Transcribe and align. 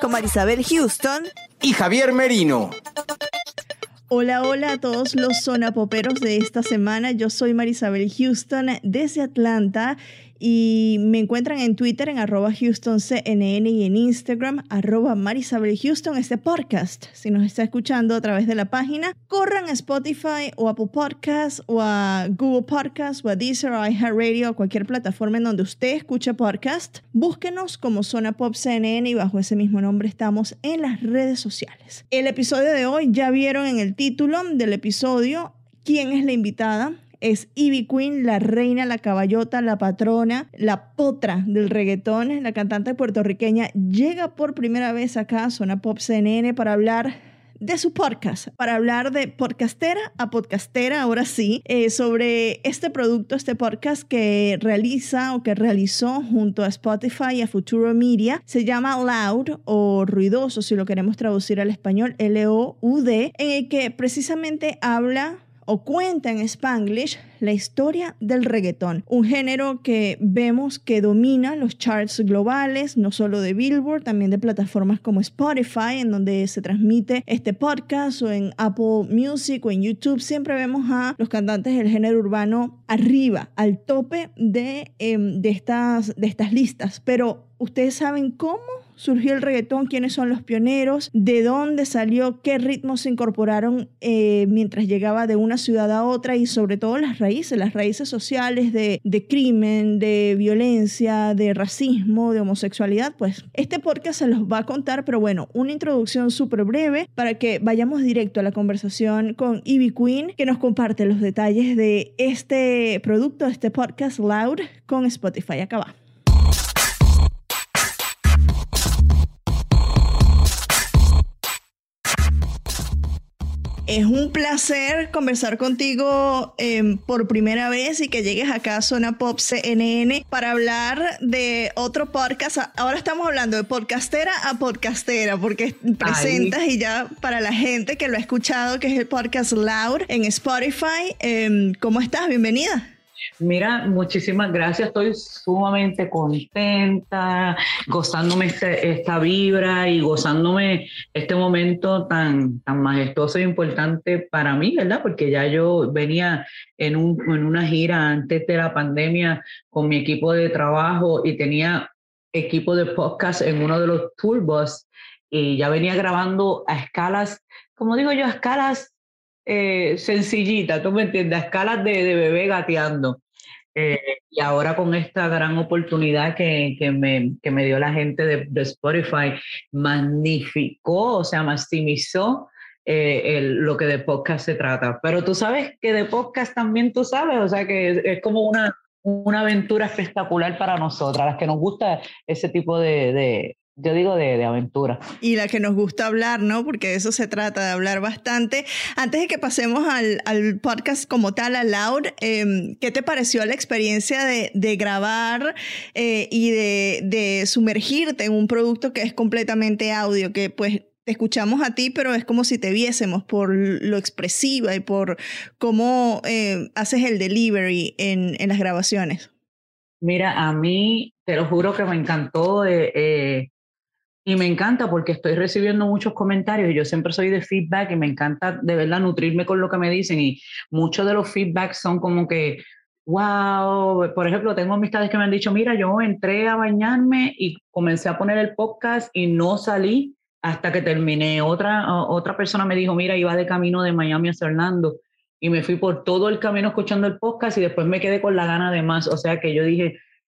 con 0.00 0.12
Marisabel 0.12 0.64
Houston. 0.64 1.24
y 1.62 1.72
Javier 1.72 2.12
Merino. 2.12 2.70
Hola, 4.08 4.42
hola 4.42 4.72
a 4.72 4.78
todos 4.78 5.14
los 5.14 5.42
zonapoperos 5.44 6.14
de 6.14 6.38
esta 6.38 6.62
semana. 6.62 7.12
Yo 7.12 7.30
soy 7.30 7.54
Marisabel 7.54 8.10
Houston 8.10 8.66
desde 8.82 9.22
Atlanta 9.22 9.98
y 10.40 10.96
me 11.00 11.18
encuentran 11.18 11.60
en 11.60 11.76
Twitter 11.76 12.08
en 12.08 12.18
arroba 12.18 12.48
HoustonCNN 12.48 13.66
y 13.66 13.84
en 13.84 13.96
Instagram 13.96 14.64
arroba 14.70 15.14
Marisabel 15.14 15.78
Houston, 15.78 16.16
este 16.16 16.38
podcast. 16.38 17.06
Si 17.12 17.30
nos 17.30 17.44
está 17.44 17.62
escuchando 17.62 18.16
a 18.16 18.20
través 18.22 18.46
de 18.46 18.54
la 18.54 18.64
página, 18.64 19.14
corran 19.28 19.68
a 19.68 19.72
Spotify 19.72 20.50
o 20.56 20.70
Apple 20.70 20.88
Podcasts 20.90 21.62
o 21.66 21.82
a 21.82 22.26
Google 22.30 22.62
Podcasts 22.62 23.22
o 23.24 23.28
a 23.28 23.36
Deezer 23.36 23.70
o 23.72 23.86
iHeartRadio 23.86 24.50
o 24.50 24.56
cualquier 24.56 24.86
plataforma 24.86 25.36
en 25.36 25.44
donde 25.44 25.62
usted 25.62 25.96
escuche 25.96 26.32
podcast. 26.32 27.00
Búsquenos 27.12 27.76
como 27.76 28.02
Zona 28.02 28.32
Pop 28.32 28.54
CNN 28.54 29.10
y 29.10 29.14
bajo 29.14 29.38
ese 29.38 29.56
mismo 29.56 29.82
nombre 29.82 30.08
estamos 30.08 30.56
en 30.62 30.80
las 30.80 31.02
redes 31.02 31.38
sociales. 31.38 32.06
El 32.10 32.26
episodio 32.26 32.72
de 32.72 32.86
hoy 32.86 33.08
ya 33.12 33.30
vieron 33.30 33.66
en 33.66 33.78
el 33.78 33.94
título 33.94 34.38
del 34.54 34.72
episodio 34.72 35.52
quién 35.84 36.12
es 36.12 36.24
la 36.24 36.32
invitada 36.32 36.94
es 37.20 37.48
Ivy 37.54 37.86
Queen, 37.86 38.24
la 38.24 38.38
reina, 38.38 38.86
la 38.86 38.98
caballota, 38.98 39.60
la 39.62 39.78
patrona, 39.78 40.48
la 40.56 40.92
potra 40.94 41.44
del 41.46 41.70
reggaetón. 41.70 42.42
La 42.42 42.52
cantante 42.52 42.94
puertorriqueña 42.94 43.68
llega 43.72 44.34
por 44.34 44.54
primera 44.54 44.92
vez 44.92 45.16
acá 45.16 45.44
a 45.44 45.50
Zona 45.50 45.80
Pop 45.80 45.98
CNN 45.98 46.54
para 46.54 46.72
hablar 46.72 47.30
de 47.60 47.76
su 47.76 47.92
podcast, 47.92 48.48
para 48.56 48.74
hablar 48.74 49.12
de 49.12 49.28
podcastera 49.28 50.00
a 50.16 50.30
podcastera, 50.30 51.02
ahora 51.02 51.26
sí, 51.26 51.62
eh, 51.66 51.90
sobre 51.90 52.60
este 52.64 52.88
producto, 52.88 53.36
este 53.36 53.54
podcast 53.54 54.02
que 54.02 54.58
realiza 54.60 55.34
o 55.34 55.42
que 55.42 55.54
realizó 55.54 56.22
junto 56.22 56.64
a 56.64 56.68
Spotify 56.68 57.34
y 57.34 57.42
a 57.42 57.46
Futuro 57.46 57.92
Media. 57.92 58.42
Se 58.46 58.64
llama 58.64 58.96
Loud 58.96 59.60
o 59.66 60.06
Ruidoso, 60.06 60.62
si 60.62 60.74
lo 60.74 60.86
queremos 60.86 61.18
traducir 61.18 61.60
al 61.60 61.68
español, 61.68 62.14
L-O-U-D, 62.16 63.32
en 63.36 63.50
el 63.50 63.68
que 63.68 63.90
precisamente 63.90 64.78
habla 64.80 65.38
o 65.66 65.84
cuenta 65.84 66.30
en 66.30 66.40
Spanglish 66.40 67.18
la 67.40 67.52
historia 67.52 68.16
del 68.20 68.44
reggaetón, 68.44 69.04
un 69.06 69.24
género 69.24 69.82
que 69.82 70.18
vemos 70.20 70.78
que 70.78 71.00
domina 71.00 71.56
los 71.56 71.78
charts 71.78 72.20
globales, 72.20 72.96
no 72.96 73.12
solo 73.12 73.40
de 73.40 73.54
Billboard, 73.54 74.02
también 74.02 74.30
de 74.30 74.38
plataformas 74.38 75.00
como 75.00 75.20
Spotify, 75.20 76.00
en 76.00 76.10
donde 76.10 76.46
se 76.48 76.60
transmite 76.60 77.22
este 77.26 77.54
podcast, 77.54 78.22
o 78.22 78.30
en 78.30 78.52
Apple 78.58 79.06
Music 79.10 79.64
o 79.64 79.70
en 79.70 79.82
YouTube. 79.82 80.20
Siempre 80.20 80.54
vemos 80.54 80.90
a 80.90 81.14
los 81.18 81.28
cantantes 81.28 81.76
del 81.76 81.88
género 81.88 82.18
urbano 82.18 82.82
arriba, 82.86 83.50
al 83.56 83.78
tope 83.78 84.30
de, 84.36 84.92
eh, 84.98 85.16
de, 85.18 85.48
estas, 85.48 86.14
de 86.16 86.26
estas 86.26 86.52
listas. 86.52 87.00
Pero, 87.00 87.46
¿ustedes 87.58 87.94
saben 87.94 88.32
cómo? 88.32 88.60
Surgió 89.00 89.32
el 89.32 89.40
reggaetón, 89.40 89.86
quiénes 89.86 90.12
son 90.12 90.28
los 90.28 90.42
pioneros, 90.42 91.08
de 91.14 91.42
dónde 91.42 91.86
salió, 91.86 92.42
qué 92.42 92.58
ritmos 92.58 93.00
se 93.00 93.08
incorporaron 93.08 93.88
eh, 94.02 94.46
mientras 94.50 94.86
llegaba 94.86 95.26
de 95.26 95.36
una 95.36 95.56
ciudad 95.56 95.90
a 95.90 96.04
otra 96.04 96.36
y 96.36 96.44
sobre 96.44 96.76
todo 96.76 96.98
las 96.98 97.18
raíces, 97.18 97.58
las 97.58 97.72
raíces 97.72 98.10
sociales 98.10 98.74
de, 98.74 99.26
crimen, 99.28 99.98
de 99.98 100.34
violencia, 100.36 101.34
de 101.34 101.54
racismo, 101.54 102.34
de 102.34 102.40
homosexualidad, 102.40 103.14
pues 103.16 103.46
este 103.54 103.78
podcast 103.78 104.18
se 104.18 104.26
los 104.26 104.42
va 104.42 104.58
a 104.58 104.66
contar, 104.66 105.06
pero 105.06 105.18
bueno, 105.18 105.48
una 105.54 105.72
introducción 105.72 106.30
súper 106.30 106.64
breve 106.64 107.08
para 107.14 107.34
que 107.34 107.58
vayamos 107.58 108.02
directo 108.02 108.40
a 108.40 108.42
la 108.42 108.52
conversación 108.52 109.32
con 109.32 109.62
Ivy 109.64 109.94
Queen, 109.94 110.32
que 110.36 110.44
nos 110.44 110.58
comparte 110.58 111.06
los 111.06 111.20
detalles 111.20 111.74
de 111.74 112.12
este 112.18 113.00
producto, 113.02 113.46
este 113.46 113.70
podcast 113.70 114.18
Loud 114.18 114.60
con 114.84 115.06
Spotify. 115.06 115.60
Acá 115.60 115.78
va. 115.78 115.99
Es 123.90 124.06
un 124.06 124.30
placer 124.30 125.10
conversar 125.10 125.58
contigo 125.58 126.54
eh, 126.58 126.96
por 127.06 127.26
primera 127.26 127.68
vez 127.70 128.00
y 128.00 128.06
que 128.06 128.22
llegues 128.22 128.48
acá 128.48 128.76
a 128.76 128.82
Zona 128.82 129.18
Pop 129.18 129.40
CNN 129.40 130.24
para 130.30 130.52
hablar 130.52 131.18
de 131.20 131.72
otro 131.74 132.12
podcast. 132.12 132.58
Ahora 132.76 132.96
estamos 132.96 133.26
hablando 133.26 133.56
de 133.56 133.64
podcastera 133.64 134.30
a 134.44 134.60
podcastera 134.60 135.36
porque 135.38 135.74
presentas 135.98 136.68
y 136.68 136.78
ya 136.78 137.08
para 137.20 137.40
la 137.40 137.52
gente 137.52 137.96
que 137.96 138.06
lo 138.06 138.16
ha 138.16 138.20
escuchado, 138.20 138.78
que 138.78 138.86
es 138.86 138.96
el 138.96 139.08
podcast 139.08 139.50
Loud 139.50 140.02
en 140.06 140.24
Spotify. 140.24 141.16
Eh, 141.18 141.72
¿Cómo 141.80 142.00
estás? 142.00 142.28
Bienvenida. 142.28 142.99
Mira, 143.40 143.86
muchísimas 143.86 144.52
gracias. 144.52 144.88
Estoy 144.88 145.14
sumamente 145.14 146.10
contenta, 146.10 147.56
gozándome 147.86 148.46
este, 148.46 148.90
esta 148.90 149.18
vibra 149.18 149.88
y 149.88 150.00
gozándome 150.00 150.90
este 151.14 151.34
momento 151.34 152.06
tan, 152.06 152.60
tan 152.60 152.82
majestuoso 152.82 153.38
e 153.38 153.42
importante 153.42 154.28
para 154.30 154.54
mí, 154.54 154.76
¿verdad? 154.76 155.00
Porque 155.00 155.30
ya 155.30 155.46
yo 155.46 155.90
venía 155.90 156.46
en, 156.76 156.96
un, 156.96 157.18
en 157.34 157.46
una 157.46 157.66
gira 157.66 158.10
antes 158.10 158.46
de 158.46 158.56
la 158.58 158.74
pandemia 158.74 159.42
con 159.70 159.88
mi 159.88 159.96
equipo 159.96 160.34
de 160.34 160.50
trabajo 160.50 161.22
y 161.24 161.38
tenía 161.38 161.90
equipo 162.34 162.76
de 162.76 162.86
podcast 162.86 163.40
en 163.40 163.62
uno 163.62 163.80
de 163.80 163.86
los 163.86 164.14
tourbus 164.16 164.86
y 165.30 165.56
ya 165.56 165.70
venía 165.70 165.94
grabando 165.94 166.62
a 166.66 166.76
escalas, 166.76 167.42
como 167.74 167.96
digo 167.96 168.12
yo, 168.12 168.26
a 168.26 168.30
escalas 168.30 168.92
eh, 169.46 169.96
sencillita, 169.96 170.82
tú 170.82 170.92
me 170.92 171.04
entiendes, 171.04 171.40
a 171.40 171.44
escalas 171.46 171.82
de, 171.84 172.04
de 172.04 172.14
bebé 172.14 172.46
gateando. 172.46 173.22
Eh, 173.74 173.98
y 174.30 174.40
ahora 174.40 174.74
con 174.74 174.94
esta 174.94 175.28
gran 175.28 175.56
oportunidad 175.58 176.34
que, 176.34 176.76
que, 176.78 176.90
me, 176.90 177.32
que 177.42 177.50
me 177.50 177.64
dio 177.64 177.78
la 177.78 177.92
gente 177.92 178.24
de, 178.24 178.46
de 178.48 178.62
Spotify, 178.62 179.34
magnificó, 179.72 181.18
o 181.18 181.24
sea, 181.24 181.42
maximizó 181.42 182.48
eh, 182.84 183.40
lo 183.42 183.76
que 183.76 183.86
de 183.86 183.98
podcast 184.00 184.46
se 184.46 184.54
trata. 184.54 184.98
Pero 185.02 185.22
tú 185.22 185.34
sabes 185.34 185.78
que 185.80 185.92
de 185.92 186.06
podcast 186.06 186.54
también 186.54 186.92
tú 186.92 187.04
sabes, 187.04 187.38
o 187.38 187.48
sea, 187.48 187.66
que 187.66 188.02
es, 188.04 188.22
como 188.22 188.42
una, 188.48 188.74
una 189.02 189.40
aventura 189.40 189.86
espectacular 189.86 190.58
para 190.58 190.76
nosotras, 190.76 191.26
las 191.26 191.36
que 191.36 191.46
nos 191.46 191.58
gusta 191.58 192.00
ese 192.26 192.48
tipo 192.48 192.78
de 192.78 193.56
yo 193.76 193.94
digo 193.94 194.14
de, 194.16 194.36
de, 194.36 194.44
aventura. 194.44 194.98
Y 195.20 195.36
la 195.36 195.48
que 195.48 195.60
nos 195.60 195.74
gusta 195.74 196.06
hablar, 196.06 196.40
¿no? 196.40 196.64
Porque 196.64 196.88
de 196.88 196.94
eso 196.96 197.12
se 197.12 197.28
trata, 197.28 197.64
de 197.64 197.70
hablar 197.70 198.00
bastante. 198.00 198.66
Antes 198.96 199.22
de 199.22 199.26
que 199.26 199.38
pasemos 199.38 199.86
al, 199.88 200.20
al 200.24 200.60
podcast 200.60 201.08
como 201.08 201.32
tal, 201.32 201.56
a 201.56 201.64
Loud, 201.64 202.06
eh, 202.20 202.76
¿qué 202.80 202.90
te 202.90 203.02
pareció 203.02 203.44
la 203.46 203.54
experiencia 203.54 204.24
de, 204.24 204.50
de 204.54 204.76
grabar 204.76 205.54
eh, 205.94 206.28
y 206.30 206.50
de, 206.50 207.00
de, 207.04 207.46
sumergirte 207.46 208.24
en 208.24 208.32
un 208.32 208.46
producto 208.46 208.92
que 208.92 209.02
es 209.02 209.14
completamente 209.14 209.92
audio, 209.92 210.32
que 210.32 210.50
pues 210.50 210.82
te 211.04 211.12
escuchamos 211.12 211.62
a 211.62 211.74
ti, 211.74 211.90
pero 211.90 212.14
es 212.14 212.24
como 212.24 212.44
si 212.44 212.58
te 212.58 212.72
viésemos 212.72 213.24
por 213.24 213.54
lo 213.54 213.96
expresiva 213.96 214.74
y 214.74 214.80
por 214.80 215.16
cómo 215.58 216.20
eh, 216.24 216.70
haces 216.74 217.04
el 217.04 217.18
delivery 217.18 217.94
en, 217.98 218.36
en, 218.38 218.48
las 218.48 218.58
grabaciones? 218.58 219.30
Mira, 220.02 220.48
a 220.48 220.52
mí, 220.52 221.14
te 221.26 221.36
lo 221.36 221.46
juro 221.46 221.74
que 221.74 221.84
me 221.84 221.96
encantó. 221.96 222.64
Eh, 222.64 223.50
y 224.24 224.36
me 224.36 224.46
encanta 224.46 224.90
porque 224.90 225.12
estoy 225.12 225.34
recibiendo 225.34 225.86
muchos 225.86 226.12
comentarios 226.12 226.70
y 226.70 226.74
yo 226.74 226.84
siempre 226.84 227.12
soy 227.12 227.30
de 227.30 227.42
feedback 227.42 227.92
y 227.92 227.96
me 227.96 228.06
encanta 228.06 228.58
de 228.62 228.76
verdad 228.76 229.00
nutrirme 229.00 229.46
con 229.46 229.60
lo 229.60 229.68
que 229.68 229.78
me 229.78 229.90
dicen 229.90 230.20
y 230.20 230.40
muchos 230.70 231.06
de 231.06 231.14
los 231.14 231.30
feedbacks 231.30 231.80
son 231.80 231.98
como 232.00 232.28
que 232.28 232.58
wow, 233.06 234.12
por 234.14 234.26
ejemplo, 234.28 234.54
tengo 234.54 234.74
amistades 234.74 235.10
que 235.10 235.18
me 235.18 235.24
han 235.24 235.30
dicho, 235.30 235.52
mira, 235.52 235.74
yo 235.74 236.00
entré 236.00 236.48
a 236.48 236.56
bañarme 236.56 237.34
y 237.36 237.56
comencé 237.70 238.08
a 238.08 238.18
poner 238.18 238.38
el 238.38 238.54
podcast 238.54 239.10
y 239.12 239.26
no 239.26 239.58
salí 239.58 240.14
hasta 240.42 240.72
que 240.72 240.82
terminé. 240.82 241.42
Otra, 241.42 241.92
otra 242.04 242.36
persona 242.36 242.64
me 242.64 242.76
dijo, 242.76 242.94
mira, 242.94 243.16
iba 243.16 243.34
de 243.36 243.46
camino 243.46 243.82
de 243.82 243.92
Miami 243.92 244.28
a 244.28 244.44
Orlando 244.44 244.96
y 245.40 245.50
me 245.50 245.62
fui 245.62 245.76
por 245.76 246.04
todo 246.04 246.28
el 246.28 246.38
camino 246.38 246.68
escuchando 246.68 247.06
el 247.06 247.18
podcast 247.18 247.58
y 247.58 247.62
después 247.62 247.86
me 247.86 248.00
quedé 248.00 248.20
con 248.20 248.36
la 248.36 248.46
gana 248.46 248.70
de 248.70 248.82
más. 248.82 249.08
O 249.08 249.16
sea 249.16 249.40
que 249.40 249.54
yo 249.54 249.64
dije, 249.64 249.98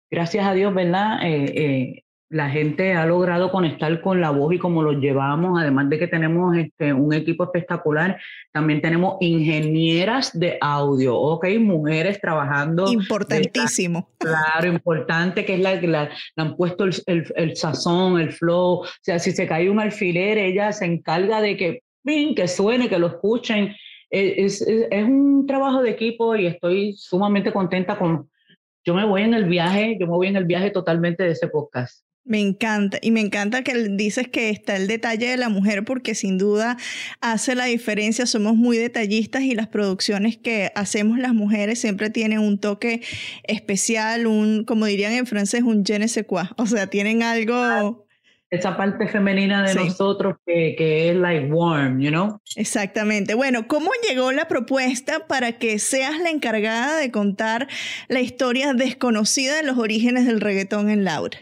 gracias 0.10 0.46
a 0.46 0.54
Dios, 0.54 0.74
¿verdad? 0.74 1.20
Eh, 1.24 1.46
eh, 1.56 2.04
la 2.32 2.50
gente 2.50 2.94
ha 2.94 3.06
logrado 3.06 3.52
conectar 3.52 4.00
con 4.00 4.22
la 4.22 4.30
voz 4.30 4.54
y 4.54 4.58
cómo 4.58 4.82
lo 4.82 4.94
llevamos, 4.94 5.60
además 5.60 5.90
de 5.90 6.00
que 6.00 6.08
tenemos 6.08 6.56
este, 6.56 6.94
un 6.94 7.14
equipo 7.14 7.44
espectacular, 7.44 8.18
también 8.54 8.82
tenemos 8.82 9.18
ingenieras 9.20 10.32
de 10.40 10.58
audio, 10.62 11.18
ok, 11.18 11.46
mujeres 11.60 12.22
trabajando. 12.22 12.90
Importantísimo. 12.90 14.08
claro, 14.18 14.68
importante, 14.68 15.44
que 15.44 15.56
es 15.56 15.60
la 15.60 15.78
que 15.78 15.88
la, 15.88 16.10
han 16.38 16.56
puesto 16.56 16.86
el, 16.86 16.94
el, 17.36 17.58
sazón, 17.58 18.18
el 18.18 18.32
flow, 18.32 18.80
o 18.80 18.86
sea, 19.02 19.20
si 19.20 19.34
se 19.34 19.46
cae 19.46 19.70
un 19.70 19.82
alfiler, 19.82 20.38
ella 20.38 20.72
se 20.72 20.86
encarga 20.86 21.42
de 21.42 21.58
que, 21.58 21.84
que 22.06 22.48
suene, 22.48 22.88
que 22.88 22.98
lo 22.98 23.08
escuchen. 23.08 23.76
Es, 24.10 24.62
es, 24.62 24.88
es 24.90 25.04
un 25.04 25.46
trabajo 25.46 25.82
de 25.82 25.90
equipo 25.90 26.34
y 26.38 26.46
estoy 26.46 26.94
sumamente 26.98 27.52
contenta 27.52 27.98
con, 27.98 28.30
yo 28.86 28.94
me 28.94 29.06
voy 29.06 29.24
en 29.24 29.34
el 29.34 29.46
viaje, 29.46 29.98
yo 30.00 30.08
me 30.08 30.14
voy 30.14 30.28
en 30.28 30.38
el 30.38 30.46
viaje 30.46 30.72
totalmente 30.72 31.24
de 31.24 31.32
ese 31.32 31.50
podcast. 31.50 32.06
Me 32.24 32.40
encanta 32.40 33.00
y 33.02 33.10
me 33.10 33.20
encanta 33.20 33.64
que 33.64 33.74
dices 33.90 34.28
que 34.28 34.52
está 34.52 34.76
el 34.76 34.88
detalle 34.88 35.28
de 35.28 35.38
la 35.38 35.50
mujer 35.50 35.84
porque 35.84 36.14
sin 36.14 36.38
duda 36.38 36.78
hace 37.20 37.56
la 37.56 37.66
diferencia, 37.66 38.28
somos 38.28 38.56
muy 38.56 38.78
detallistas 38.78 39.42
y 39.42 39.56
las 39.56 39.68
producciones 39.68 40.38
que 40.38 40.72
hacemos 40.76 41.18
las 41.18 41.34
mujeres 41.34 41.80
siempre 41.82 42.12
tienen 42.12 42.40
un 42.40 42.60
toque 42.60 43.02
especial, 43.44 44.28
un, 44.28 44.66
como 44.66 44.86
dirían 44.86 45.14
en 45.14 45.26
francés, 45.26 45.64
un 45.64 45.84
je 45.84 45.98
ne 45.98 46.08
sais 46.08 46.26
quoi, 46.28 46.44
o 46.58 46.68
sea, 46.68 46.88
tienen 46.88 47.24
algo... 47.24 48.06
Esa 48.52 48.76
parte 48.76 49.08
femenina 49.08 49.64
de 49.64 49.74
nosotros 49.76 50.36
que, 50.46 50.76
que 50.78 51.10
es 51.10 51.16
like 51.16 51.48
warm, 51.52 52.02
you 52.02 52.10
know? 52.10 52.40
Exactamente. 52.58 53.34
Bueno, 53.34 53.66
¿cómo 53.66 53.90
llegó 54.08 54.34
la 54.34 54.50
propuesta 54.50 55.26
para 55.26 55.54
que 55.54 55.80
seas 55.80 56.20
la 56.20 56.30
encargada 56.30 56.98
de 56.98 57.12
contar 57.12 57.70
la 58.10 58.20
historia 58.20 58.74
desconocida 58.74 59.56
de 59.56 59.64
los 59.64 59.78
orígenes 59.78 60.28
del 60.28 60.42
reggaetón 60.42 60.90
en 60.90 61.06
Laura? 61.06 61.40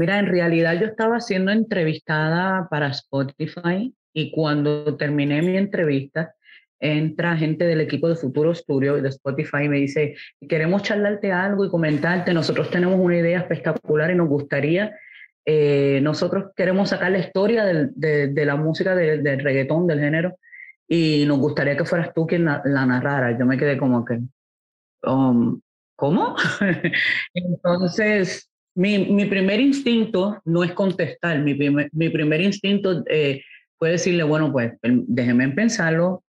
Mira, 0.00 0.18
en 0.18 0.28
realidad 0.28 0.80
yo 0.80 0.86
estaba 0.86 1.20
siendo 1.20 1.52
entrevistada 1.52 2.66
para 2.70 2.88
Spotify 2.88 3.94
y 4.14 4.30
cuando 4.30 4.96
terminé 4.96 5.42
mi 5.42 5.58
entrevista, 5.58 6.34
entra 6.78 7.36
gente 7.36 7.66
del 7.66 7.82
equipo 7.82 8.08
de 8.08 8.16
Futuro 8.16 8.54
Studio 8.54 8.96
y 8.96 9.02
de 9.02 9.10
Spotify 9.10 9.64
y 9.64 9.68
me 9.68 9.76
dice, 9.76 10.16
queremos 10.48 10.84
charlarte 10.84 11.32
algo 11.32 11.66
y 11.66 11.68
comentarte, 11.68 12.32
nosotros 12.32 12.70
tenemos 12.70 12.98
una 12.98 13.18
idea 13.18 13.40
espectacular 13.40 14.10
y 14.10 14.14
nos 14.14 14.30
gustaría, 14.30 14.96
eh, 15.44 16.00
nosotros 16.02 16.52
queremos 16.56 16.88
sacar 16.88 17.12
la 17.12 17.18
historia 17.18 17.66
de, 17.66 18.44
la 18.46 18.56
música 18.56 18.94
del 18.94 19.40
reggaetón, 19.40 19.86
del 19.86 20.00
género, 20.00 20.38
y 20.88 21.26
nos 21.26 21.40
gustaría 21.40 21.76
que 21.76 21.84
fueras 21.84 22.14
tú 22.14 22.26
quien 22.26 22.46
la, 22.46 22.62
la 22.64 22.86
narrara. 22.86 23.38
Yo 23.38 23.44
me 23.44 23.58
quedé 23.58 23.76
como 23.76 24.02
que, 24.06 24.18
um, 25.02 25.60
¿cómo? 25.94 26.36
Entonces, 27.34 28.49
mi, 28.80 29.26
primer 29.26 29.60
instinto 29.60 30.40
no 30.46 30.64
es 30.64 30.72
contestar, 30.72 31.38
mi 31.40 31.54
primer, 31.54 32.40
instinto 32.40 33.04
eh, 33.10 33.42
fue 33.78 33.90
decirle, 33.90 34.22
bueno, 34.22 34.50
pues 34.50 34.72
déjeme 34.82 35.50
pensarlo. 35.50 36.24